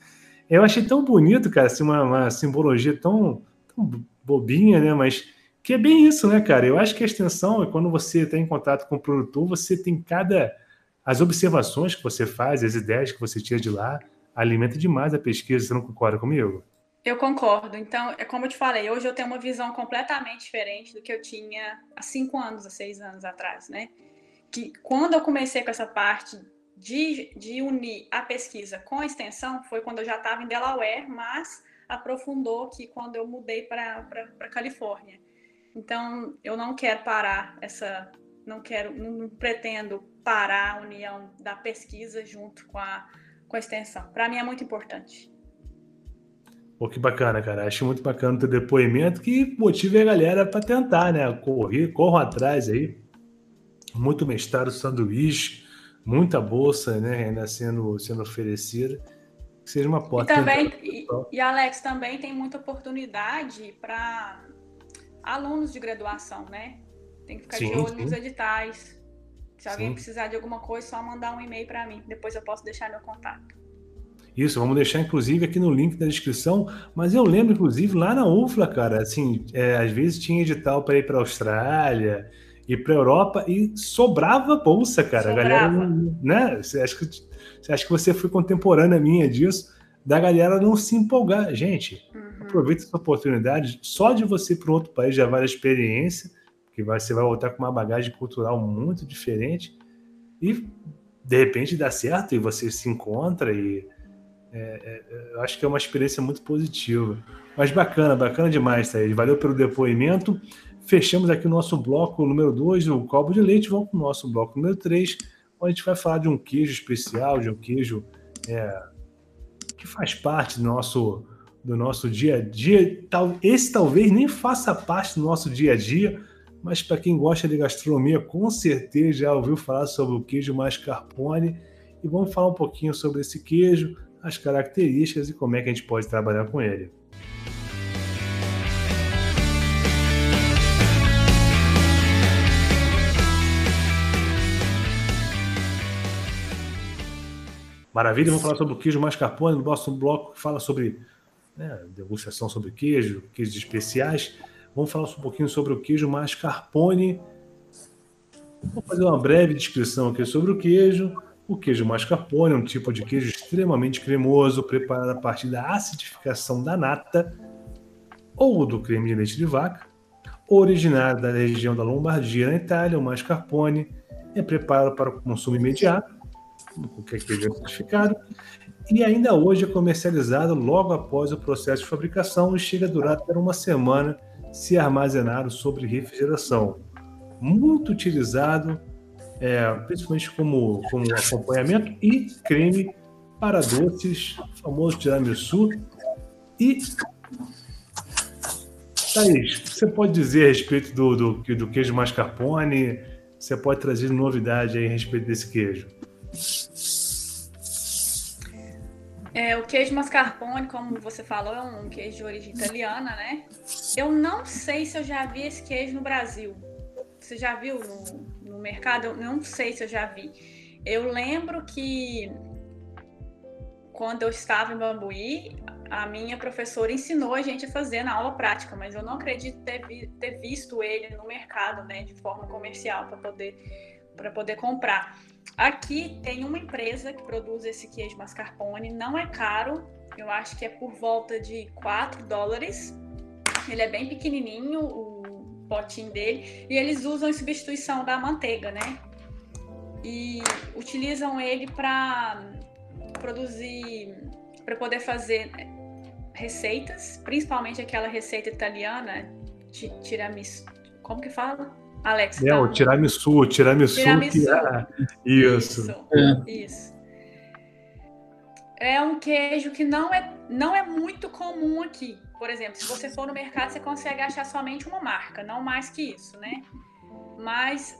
[0.49, 3.41] Eu achei tão bonito, cara, assim, uma, uma simbologia tão,
[3.75, 4.93] tão bobinha, né?
[4.93, 5.25] Mas
[5.63, 6.65] que é bem isso, né, cara?
[6.65, 9.81] Eu acho que a extensão é quando você está em contato com o produtor, você
[9.81, 10.53] tem cada.
[11.05, 13.99] As observações que você faz, as ideias que você tira de lá,
[14.35, 15.67] alimenta demais a pesquisa.
[15.67, 16.63] Você não concorda comigo?
[17.03, 17.75] Eu concordo.
[17.75, 21.11] Então, é como eu te falei, hoje eu tenho uma visão completamente diferente do que
[21.11, 23.89] eu tinha há cinco anos, há seis anos atrás, né?
[24.51, 26.39] Que quando eu comecei com essa parte
[26.77, 31.05] de, de unir a pesquisa com a extensão, foi quando eu já estava em Delaware,
[31.09, 35.19] mas aprofundou que quando eu mudei para Califórnia.
[35.75, 38.11] Então, eu não quero parar essa,
[38.45, 43.07] não quero, não pretendo parar a união da pesquisa junto com a,
[43.47, 44.03] com a extensão.
[44.13, 45.31] Para mim é muito importante.
[46.77, 47.65] Pô, que bacana, cara.
[47.65, 51.31] Acho muito bacana o teu depoimento que motive a galera para tentar, né?
[51.37, 53.01] Correr, corram atrás aí.
[53.95, 55.65] Muito mestrado sanduíche,
[56.05, 57.25] muita bolsa, né?
[57.25, 59.01] Ainda sendo, sendo oferecida.
[59.63, 60.33] Que seja uma porta.
[60.33, 64.43] E também, e, e Alex, também tem muita oportunidade para
[65.23, 66.79] alunos de graduação, né?
[67.25, 68.03] Tem que ficar sim, de olho sim.
[68.03, 69.01] nos editais.
[69.57, 69.93] Se alguém sim.
[69.93, 72.03] precisar de alguma coisa, é só mandar um e-mail para mim.
[72.05, 73.55] Depois eu posso deixar meu contato.
[74.35, 76.67] Isso, vamos deixar inclusive aqui no link da descrição.
[76.93, 80.97] Mas eu lembro, inclusive, lá na UFLA, cara, assim, é, às vezes tinha edital para
[80.97, 82.29] ir para a Austrália
[82.67, 85.29] e para a Europa e sobrava bolsa, cara.
[85.29, 85.39] Sobrava.
[85.39, 86.57] A galera, né?
[86.61, 87.05] Você acha, que,
[87.61, 89.71] você acha que você foi contemporânea minha disso?
[90.05, 91.53] Da galera não se empolgar.
[91.53, 93.79] Gente, hum aproveita essa oportunidade.
[93.81, 96.29] Só de você ir para outro país já vale a experiência,
[96.73, 99.77] que você vai voltar com uma bagagem cultural muito diferente
[100.41, 100.67] e
[101.23, 103.87] de repente dá certo e você se encontra e
[104.51, 107.17] é, é, eu acho que é uma experiência muito positiva.
[107.57, 109.15] Mas bacana, bacana demais, Thaís.
[109.15, 110.39] Valeu pelo depoimento.
[110.85, 113.69] Fechamos aqui o nosso bloco número 2, o copo de leite.
[113.69, 115.17] Vamos para o nosso bloco número 3,
[115.59, 118.05] onde a gente vai falar de um queijo especial, de um queijo
[118.47, 118.83] é,
[119.75, 121.25] que faz parte do nosso
[121.63, 123.05] do nosso dia a dia.
[123.41, 126.21] Esse talvez nem faça parte do nosso dia a dia,
[126.61, 131.57] mas para quem gosta de gastronomia, com certeza já ouviu falar sobre o queijo mascarpone.
[132.03, 135.73] E vamos falar um pouquinho sobre esse queijo, as características e como é que a
[135.73, 136.91] gente pode trabalhar com ele.
[147.93, 150.99] Maravilha, vamos falar sobre o queijo mascarpone no próximo bloco que fala sobre
[151.55, 154.33] né, degustação sobre queijo, queijos especiais.
[154.75, 157.21] Vamos falar um pouquinho sobre o queijo mascarpone.
[158.63, 161.15] Vou fazer uma breve descrição aqui sobre o queijo.
[161.47, 166.63] O queijo mascarpone é um tipo de queijo extremamente cremoso, preparado a partir da acidificação
[166.63, 167.37] da nata
[168.35, 169.85] ou do creme de leite de vaca.
[170.47, 173.93] Originário da região da Lombardia, na Itália, o mascarpone
[174.35, 176.13] é preparado para o consumo imediato,
[176.95, 178.15] qualquer queijo é certificado,
[178.91, 183.13] e ainda hoje é comercializado logo após o processo de fabricação e chega a durar
[183.13, 184.17] até uma semana
[184.51, 186.79] se armazenado sobre refrigeração.
[187.39, 188.79] Muito utilizado,
[189.39, 192.93] é, principalmente como, como acompanhamento e creme
[193.39, 195.69] para doces, famoso tiramisu.
[196.59, 196.79] E,
[199.13, 202.99] Thaís, você pode dizer a respeito do, do, do queijo mascarpone?
[203.39, 205.87] Você pode trazer novidade a respeito desse queijo?
[209.33, 213.45] É, o queijo mascarpone, como você falou, é um queijo de origem italiana, né?
[213.97, 216.55] Eu não sei se eu já vi esse queijo no Brasil.
[217.19, 219.07] Você já viu no, no mercado?
[219.07, 220.79] Eu não sei se eu já vi.
[220.85, 222.31] Eu lembro que
[223.91, 225.55] quando eu estava em Bambuí,
[225.89, 229.63] a minha professora ensinou a gente a fazer na aula prática, mas eu não acredito
[229.63, 233.55] ter, vi, ter visto ele no mercado, né, de forma comercial para poder
[234.15, 235.17] para poder comprar.
[235.57, 239.87] Aqui tem uma empresa que produz esse queijo mascarpone, não é caro,
[240.17, 242.93] eu acho que é por volta de 4 dólares.
[243.69, 248.99] Ele é bem pequenininho, o potinho dele, e eles usam em substituição da manteiga, né?
[250.03, 250.41] E
[250.75, 252.51] utilizam ele para
[253.21, 254.13] produzir,
[254.65, 255.51] para poder fazer
[256.33, 259.31] receitas, principalmente aquela receita italiana,
[260.03, 260.65] tiramisu,
[261.01, 261.82] como que fala?
[262.03, 262.43] Alex.
[262.43, 262.59] É, tá...
[262.59, 263.95] o tiramisu, tiramisu.
[263.95, 264.41] tiramisu.
[264.41, 264.49] Que...
[264.49, 264.87] Ah,
[265.25, 265.81] isso.
[265.81, 266.07] Isso.
[266.13, 266.51] É.
[266.51, 266.93] isso.
[268.77, 272.19] É um queijo que não é, não é muito comum aqui.
[272.37, 275.89] Por exemplo, se você for no mercado, você consegue achar somente uma marca, não mais
[275.89, 276.61] que isso, né?
[277.37, 277.97] Mas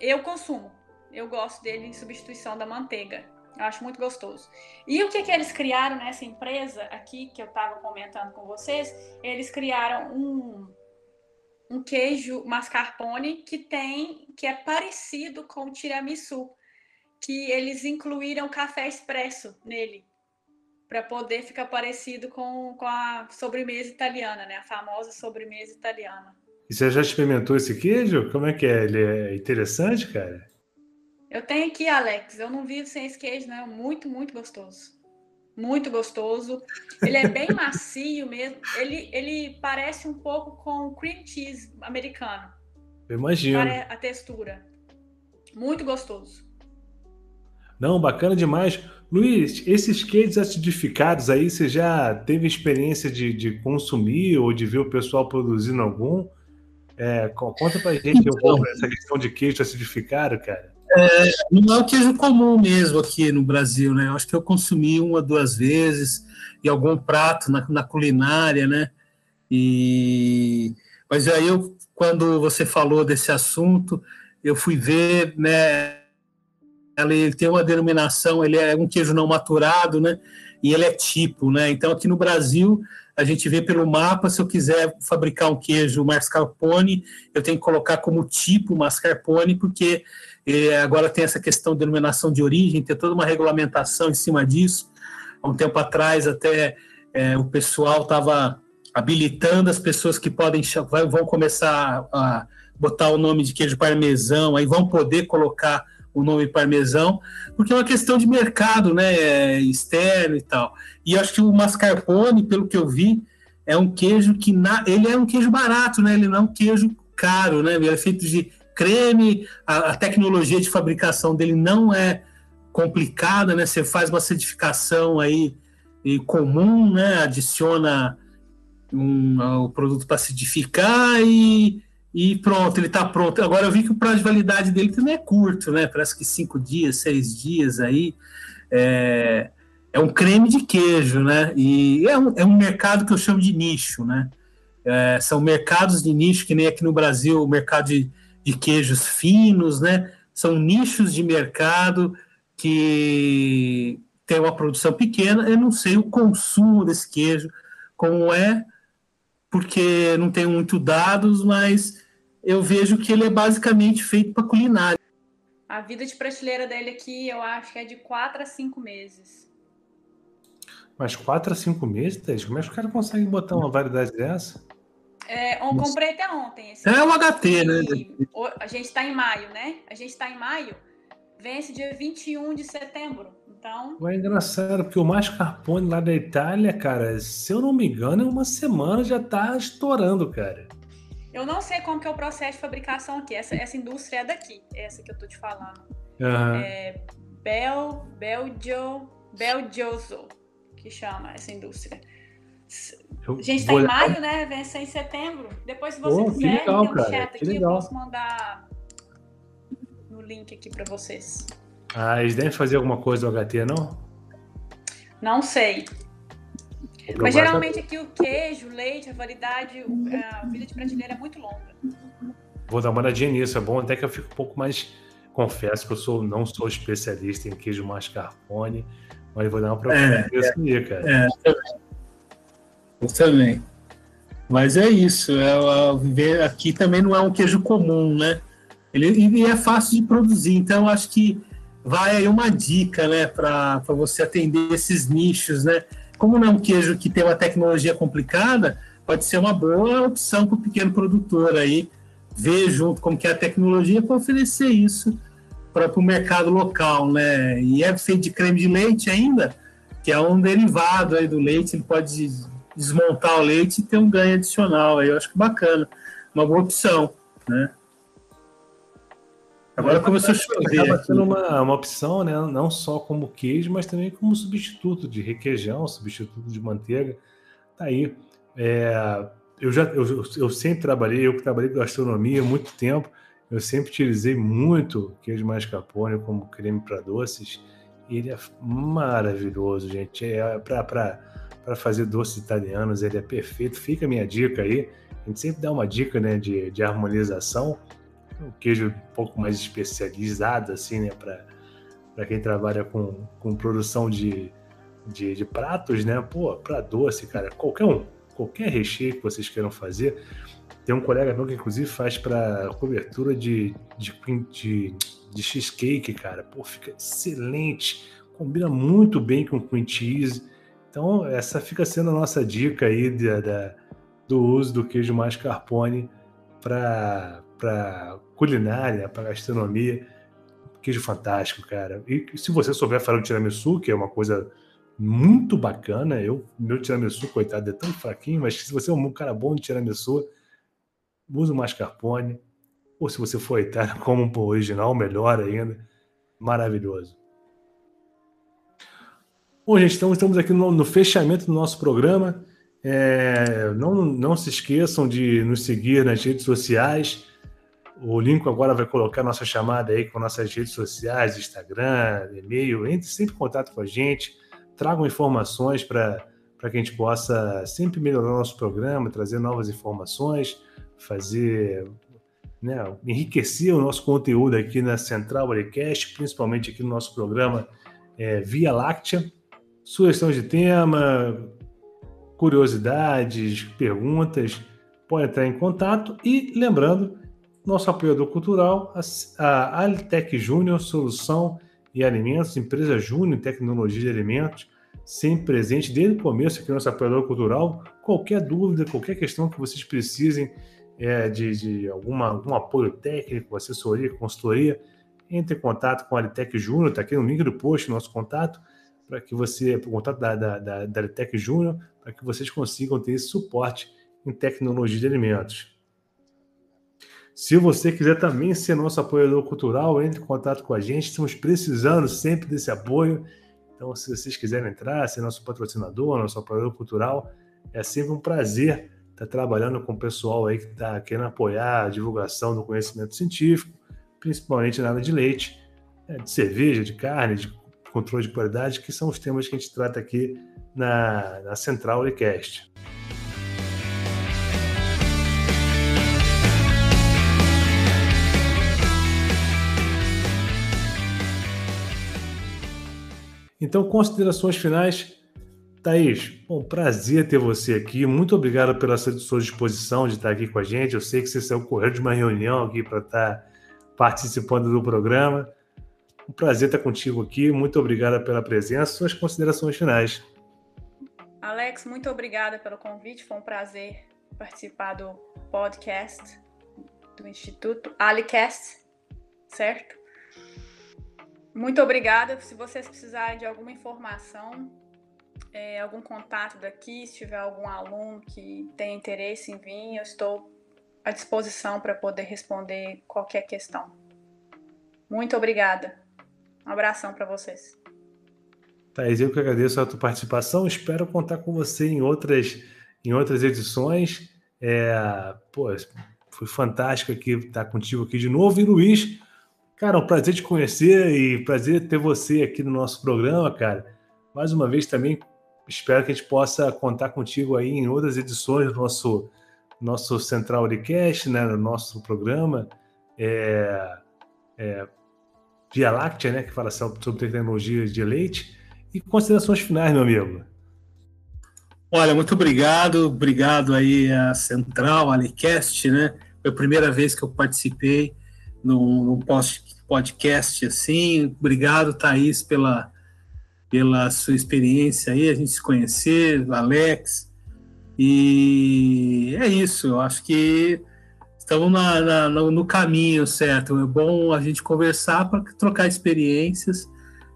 [0.00, 0.72] eu consumo.
[1.12, 3.24] Eu gosto dele em substituição da manteiga.
[3.58, 4.50] Eu acho muito gostoso.
[4.86, 8.94] E o que, que eles criaram nessa empresa aqui, que eu estava comentando com vocês?
[9.22, 10.66] Eles criaram um,
[11.70, 16.50] um queijo mascarpone que tem que é parecido com o tiramisu,
[17.20, 20.04] que eles incluíram café expresso nele
[20.88, 24.56] para poder ficar parecido com, com a sobremesa italiana, né?
[24.56, 26.36] A famosa sobremesa italiana.
[26.70, 28.30] E você já experimentou esse queijo?
[28.30, 28.84] Como é que é?
[28.84, 30.48] Ele é interessante, cara?
[31.28, 32.38] Eu tenho aqui, Alex.
[32.38, 33.64] Eu não vivo sem esse queijo, né?
[33.66, 34.95] Muito, muito gostoso
[35.56, 36.62] muito gostoso.
[37.02, 38.56] Ele é bem macio mesmo.
[38.76, 42.48] Ele, ele parece um pouco com cream cheese americano.
[43.08, 43.58] Eu imagino.
[43.88, 44.64] A textura.
[45.54, 46.44] Muito gostoso.
[47.80, 48.80] Não, bacana demais.
[49.10, 54.78] Luiz, esses queijos acidificados aí, você já teve experiência de, de consumir ou de ver
[54.78, 56.26] o pessoal produzindo algum?
[56.96, 60.75] É, conta pra gente então, um pouco essa questão de queijo acidificado, cara.
[60.96, 64.08] É, não é o queijo comum mesmo aqui no Brasil, né?
[64.08, 66.24] Eu acho que eu consumi uma, duas vezes
[66.64, 68.90] em algum prato na, na culinária, né?
[69.50, 70.74] E
[71.08, 74.02] mas aí eu, quando você falou desse assunto,
[74.42, 75.98] eu fui ver, né?
[76.98, 80.18] Ele tem uma denominação, ele é um queijo não maturado, né?
[80.62, 81.70] E ele é tipo, né?
[81.70, 82.80] Então aqui no Brasil
[83.16, 87.02] a gente vê pelo mapa, se eu quiser fabricar um queijo mascarpone,
[87.34, 90.04] eu tenho que colocar como tipo mascarpone, porque
[90.46, 94.46] e agora tem essa questão de denominação de origem, tem toda uma regulamentação em cima
[94.46, 94.88] disso.
[95.42, 96.76] Há um tempo atrás, até
[97.12, 98.60] é, o pessoal estava
[98.94, 100.62] habilitando as pessoas que podem
[101.10, 102.46] vão começar a
[102.78, 107.20] botar o nome de queijo parmesão, aí vão poder colocar o nome parmesão,
[107.56, 110.74] porque é uma questão de mercado, né, é, externo e tal.
[111.04, 113.22] E acho que o mascarpone, pelo que eu vi,
[113.66, 116.14] é um queijo que na, ele é um queijo barato, né?
[116.14, 117.74] Ele não é um queijo caro, né?
[117.74, 122.22] Ele é feito de creme, a, a, tecnologia de fabricação dele não é
[122.70, 123.64] complicada, né?
[123.64, 125.56] Você faz uma certificação aí
[126.26, 127.22] comum, né?
[127.22, 128.18] Adiciona
[128.92, 131.82] um, o produto para acidificar e,
[132.14, 133.42] e pronto, ele está pronto.
[133.42, 135.86] Agora eu vi que o prazo de validade dele também é curto, né?
[135.86, 138.14] Parece que cinco dias, seis dias aí.
[138.70, 139.50] É,
[139.90, 141.54] é um creme de queijo, né?
[141.56, 144.28] E é um, é um mercado que eu chamo de nicho, né?
[144.84, 148.10] É, são mercados de nicho, que nem aqui no Brasil, o mercado de
[148.46, 150.14] de queijos finos, né?
[150.32, 152.16] São nichos de mercado
[152.56, 155.48] que tem uma produção pequena.
[155.48, 157.50] Eu não sei o consumo desse queijo,
[157.96, 158.64] como é,
[159.50, 162.06] porque não tenho muito dados, mas
[162.40, 164.98] eu vejo que ele é basicamente feito para culinária.
[165.68, 169.50] A vida de prateleira dele aqui, eu acho que é de 4 a 5 meses.
[170.96, 174.64] Mas 4 a 5 meses, Como é que os caras conseguem botar uma variedade dessa?
[175.28, 176.74] É, eu comprei até ontem.
[176.84, 177.80] é o HT, né?
[178.60, 179.76] A gente está em maio, né?
[179.90, 180.74] A gente está em maio,
[181.40, 183.34] vence dia 21 de setembro.
[183.48, 183.96] Então.
[184.08, 188.26] É engraçado, porque o mascarpone lá da Itália, cara, se eu não me engano, é
[188.26, 190.68] uma semana já tá estourando, cara.
[191.32, 193.34] Eu não sei como que é o processo de fabricação aqui.
[193.34, 195.84] Essa, essa indústria é daqui, essa que eu tô te falando.
[196.20, 196.56] Aham.
[196.62, 197.00] É
[197.42, 200.28] Bel, Belgio, Belgioso,
[200.76, 202.00] que chama essa indústria.
[203.26, 204.46] Eu Gente, tá vou em olhar- maio, né?
[204.46, 205.48] Vence em setembro.
[205.64, 207.70] Depois, se você que quiser, legal, tem um cara, chat aqui, legal.
[207.70, 208.68] eu posso mandar
[210.10, 211.46] no link aqui pra vocês.
[211.94, 213.98] Ah, eles devem fazer alguma coisa no HT, não?
[215.22, 215.84] Não sei.
[217.20, 220.04] Mas geralmente aqui o queijo, o leite, a validade, o-
[220.42, 221.74] a vida de prateleira é muito longa.
[222.68, 224.92] Vou dar uma olhadinha nisso, é bom até que eu fico um pouco mais.
[225.32, 228.84] Confesso que eu sou, não sou especialista em queijo mascarpone,
[229.34, 231.04] mas vou dar uma procurada nisso aí, cara.
[231.08, 231.28] É,
[233.00, 233.62] eu também.
[234.48, 235.32] Mas é isso.
[235.32, 238.40] É, o- viver aqui também não é um queijo comum, né?
[238.92, 241.38] Ele, e é fácil de produzir, então acho que
[241.84, 245.84] vai aí uma dica, né, para você atender esses nichos, né?
[246.16, 250.46] Como não é um queijo que tem uma tecnologia complicada, pode ser uma boa opção
[250.46, 251.88] para o pequeno produtor aí
[252.34, 255.18] ver junto como que é a tecnologia para oferecer isso
[255.72, 257.60] para o mercado local, né?
[257.62, 259.54] E é feito de creme de leite ainda,
[260.02, 262.30] que é um derivado aí do leite, ele pode
[262.76, 264.98] desmontar o leite e ter um ganho adicional.
[264.98, 265.88] Aí eu acho que bacana,
[266.34, 267.12] uma boa opção,
[267.48, 267.70] né?
[269.76, 270.80] Agora começou a chover.
[270.80, 272.32] Acaba sendo uma, uma opção, né?
[272.32, 277.16] Não só como queijo, mas também como substituto de requeijão, substituto de manteiga.
[277.76, 278.14] Tá aí.
[278.56, 279.28] É,
[279.60, 283.10] eu já eu, eu sempre trabalhei, eu que trabalhei com gastronomia há muito tempo,
[283.50, 287.60] eu sempre utilizei muito queijo mascarpone como creme para doces.
[288.08, 290.24] Ele é maravilhoso, gente.
[290.24, 291.20] É para
[291.74, 293.80] fazer doces italianos, ele é perfeito.
[293.80, 294.88] Fica a minha dica aí.
[295.24, 297.78] A gente sempre dá uma dica né, de, de harmonização
[298.40, 301.10] um queijo um pouco mais especializado, assim, né,
[302.14, 304.52] para quem trabalha com, com produção de,
[305.06, 309.70] de, de pratos, né, pô, para doce, cara, qualquer um, qualquer recheio que vocês queiram
[309.70, 310.22] fazer.
[310.84, 314.12] Tem um colega meu que, inclusive, faz para cobertura de, de,
[314.50, 314.94] de,
[315.34, 320.44] de cheesecake, cara, pô, fica excelente, combina muito bem com cream cheese.
[320.96, 323.74] Então, essa fica sendo a nossa dica aí da,
[324.26, 326.08] do uso do queijo mascarpone
[326.58, 330.06] para para culinária, para gastronomia.
[330.80, 332.02] Queijo fantástico, cara.
[332.08, 334.50] E se você souber fazer o tiramisu, que é uma coisa
[334.98, 339.34] muito bacana, eu meu tiramisu, coitado, é tão fraquinho, mas se você é um cara
[339.34, 340.26] bom de tiramisu,
[341.30, 342.40] usa o mascarpone.
[342.98, 345.78] Ou se você for itália, como um original, melhor ainda.
[346.40, 347.25] Maravilhoso.
[349.66, 352.44] Bom, gente, então estamos aqui no, no fechamento do nosso programa.
[352.84, 357.24] É, não, não se esqueçam de nos seguir nas redes sociais.
[358.00, 362.86] O link agora vai colocar nossa chamada aí com nossas redes sociais, Instagram, e-mail.
[362.86, 364.36] Entre sempre em contato com a gente,
[364.76, 366.24] tragam informações para
[366.60, 370.62] que a gente possa sempre melhorar o nosso programa, trazer novas informações,
[370.96, 371.90] fazer,
[372.62, 377.66] né, enriquecer o nosso conteúdo aqui na Central Arecast, principalmente aqui no nosso programa
[378.16, 379.32] é, Via Láctea.
[379.86, 381.48] Sugestões de tema,
[382.36, 384.60] curiosidades, perguntas,
[385.06, 386.16] pode entrar em contato.
[386.24, 387.16] E lembrando,
[387.64, 388.92] nosso apoiador cultural,
[389.38, 391.60] a Alitec Júnior Solução
[391.94, 394.68] e Alimentos, empresa Júnior Tecnologia de Alimentos,
[395.04, 397.84] sempre presente desde o começo aqui no nosso apoiador cultural.
[398.02, 400.50] Qualquer dúvida, qualquer questão que vocês precisem
[400.98, 404.80] é, de, de alguma, algum apoio técnico, assessoria, consultoria,
[405.30, 408.60] entre em contato com a Alitec Júnior, está aqui no link do post, nosso contato,
[409.08, 413.00] para que você, o contato da, da, da, da Alitec Júnior, para que vocês consigam
[413.00, 413.90] ter esse suporte
[414.24, 415.76] em tecnologia de alimentos.
[417.34, 421.10] Se você quiser também ser nosso apoiador cultural, entre em contato com a gente.
[421.10, 423.26] Estamos precisando sempre desse apoio.
[423.74, 427.30] Então, se vocês quiserem entrar, ser nosso patrocinador, nosso apoiador cultural,
[427.74, 431.88] é sempre um prazer estar trabalhando com o pessoal aí que está querendo apoiar a
[431.90, 433.70] divulgação do conhecimento científico,
[434.18, 435.60] principalmente na área de leite,
[436.08, 437.52] né, de cerveja, de carne, de
[437.96, 440.38] controle de qualidade, que são os temas que a gente trata aqui
[440.74, 442.70] na, na Central Unicast.
[453.58, 455.16] Então, considerações finais.
[455.82, 458.04] Thaís, bom, prazer ter você aqui.
[458.04, 460.94] Muito obrigado pela sua disposição de estar aqui com a gente.
[460.94, 463.46] Eu sei que você saiu correndo de uma reunião aqui para estar
[463.96, 465.48] participando do programa.
[466.28, 467.50] Um prazer estar contigo aqui.
[467.52, 468.86] Muito obrigado pela presença.
[468.86, 470.24] Suas considerações finais.
[471.40, 473.24] Alex, muito obrigada pelo convite.
[473.24, 474.04] Foi um prazer
[474.36, 475.12] participar do
[475.50, 476.40] podcast
[477.16, 478.78] do Instituto Alicast,
[479.48, 479.96] certo?
[481.54, 482.38] Muito obrigada.
[482.40, 484.70] Se vocês precisarem de alguma informação,
[485.52, 490.52] é, algum contato daqui, se tiver algum aluno que tem interesse em vir, eu estou
[491.02, 493.90] à disposição para poder responder qualquer questão.
[495.08, 496.05] Muito obrigada.
[496.66, 497.78] Um abração para vocês.
[498.92, 500.66] Thais, eu que agradeço a tua participação.
[500.66, 502.62] Espero contar com você em outras,
[503.04, 504.30] em outras edições.
[504.60, 505.68] É, pô,
[506.30, 508.60] foi fantástico aqui estar contigo aqui de novo.
[508.60, 509.20] E Luiz,
[509.76, 513.94] cara, um prazer te conhecer e prazer ter você aqui no nosso programa, cara.
[514.34, 515.20] Mais uma vez também
[515.68, 519.30] espero que a gente possa contar contigo aí em outras edições do nosso
[519.78, 522.66] nosso Central Unicast, né, no nosso programa.
[523.18, 523.98] É,
[524.56, 524.88] é,
[525.74, 528.56] Via Láctea, né, que fala sobre tecnologia de leite.
[528.94, 530.42] E considerações finais, meu amigo.
[531.90, 536.14] Olha, muito obrigado, obrigado aí a Central, a Alicast, né?
[536.42, 538.14] Foi a primeira vez que eu participei
[538.62, 539.20] num,
[539.86, 541.36] podcast assim.
[541.38, 542.90] Obrigado, Thaís, pela,
[543.70, 547.32] pela sua experiência aí, a gente se conhecer, Alex.
[547.98, 550.80] E é isso, eu acho que
[551.46, 553.78] estamos na, na, no caminho certo.
[553.78, 556.90] É bom a gente conversar para trocar experiências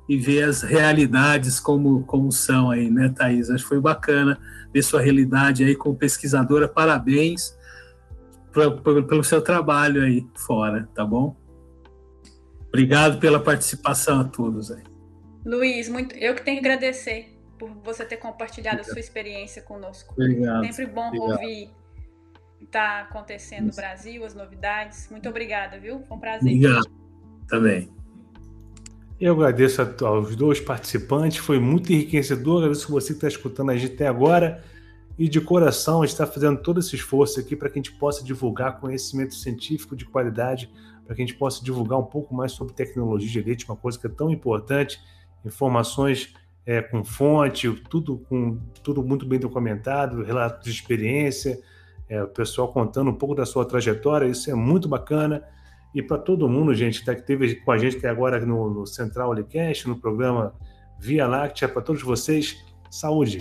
[0.09, 3.49] e ver as realidades como, como são aí, né, Thaís?
[3.49, 4.37] Acho que foi bacana
[4.75, 6.67] ver sua realidade aí como pesquisadora.
[6.67, 7.57] Parabéns
[8.53, 11.37] pra, pra, pelo seu trabalho aí fora, tá bom?
[12.67, 14.83] Obrigado pela participação a todos aí.
[15.47, 18.91] Luiz, muito, eu que tenho que agradecer por você ter compartilhado Obrigado.
[18.91, 20.13] a sua experiência conosco.
[20.15, 20.67] Obrigado.
[20.67, 21.31] Sempre bom Obrigado.
[21.31, 21.80] ouvir
[22.65, 25.09] está acontecendo no Brasil, as novidades.
[25.11, 26.01] Muito obrigada, viu?
[26.01, 26.55] Foi um prazer.
[26.55, 26.91] Obrigado.
[27.49, 27.91] Também.
[29.21, 32.59] Eu agradeço aos dois participantes, foi muito enriquecedor.
[32.59, 34.63] Agradeço você que está escutando a gente até agora.
[35.19, 37.93] E de coração, a gente está fazendo todo esse esforço aqui para que a gente
[37.93, 40.71] possa divulgar conhecimento científico de qualidade,
[41.05, 43.99] para que a gente possa divulgar um pouco mais sobre tecnologia de leite, uma coisa
[43.99, 44.99] que é tão importante,
[45.45, 46.33] informações
[46.65, 51.61] é, com fonte, tudo, com, tudo muito bem documentado, relatos de experiência,
[52.11, 55.45] é, o pessoal contando um pouco da sua trajetória, isso é muito bacana.
[55.95, 58.87] E para todo mundo, gente, tá, que esteve com a gente até agora no, no
[58.87, 60.53] Central Olicast, no programa
[60.99, 62.57] Via Láctea, para todos vocês,
[62.91, 63.41] saúde!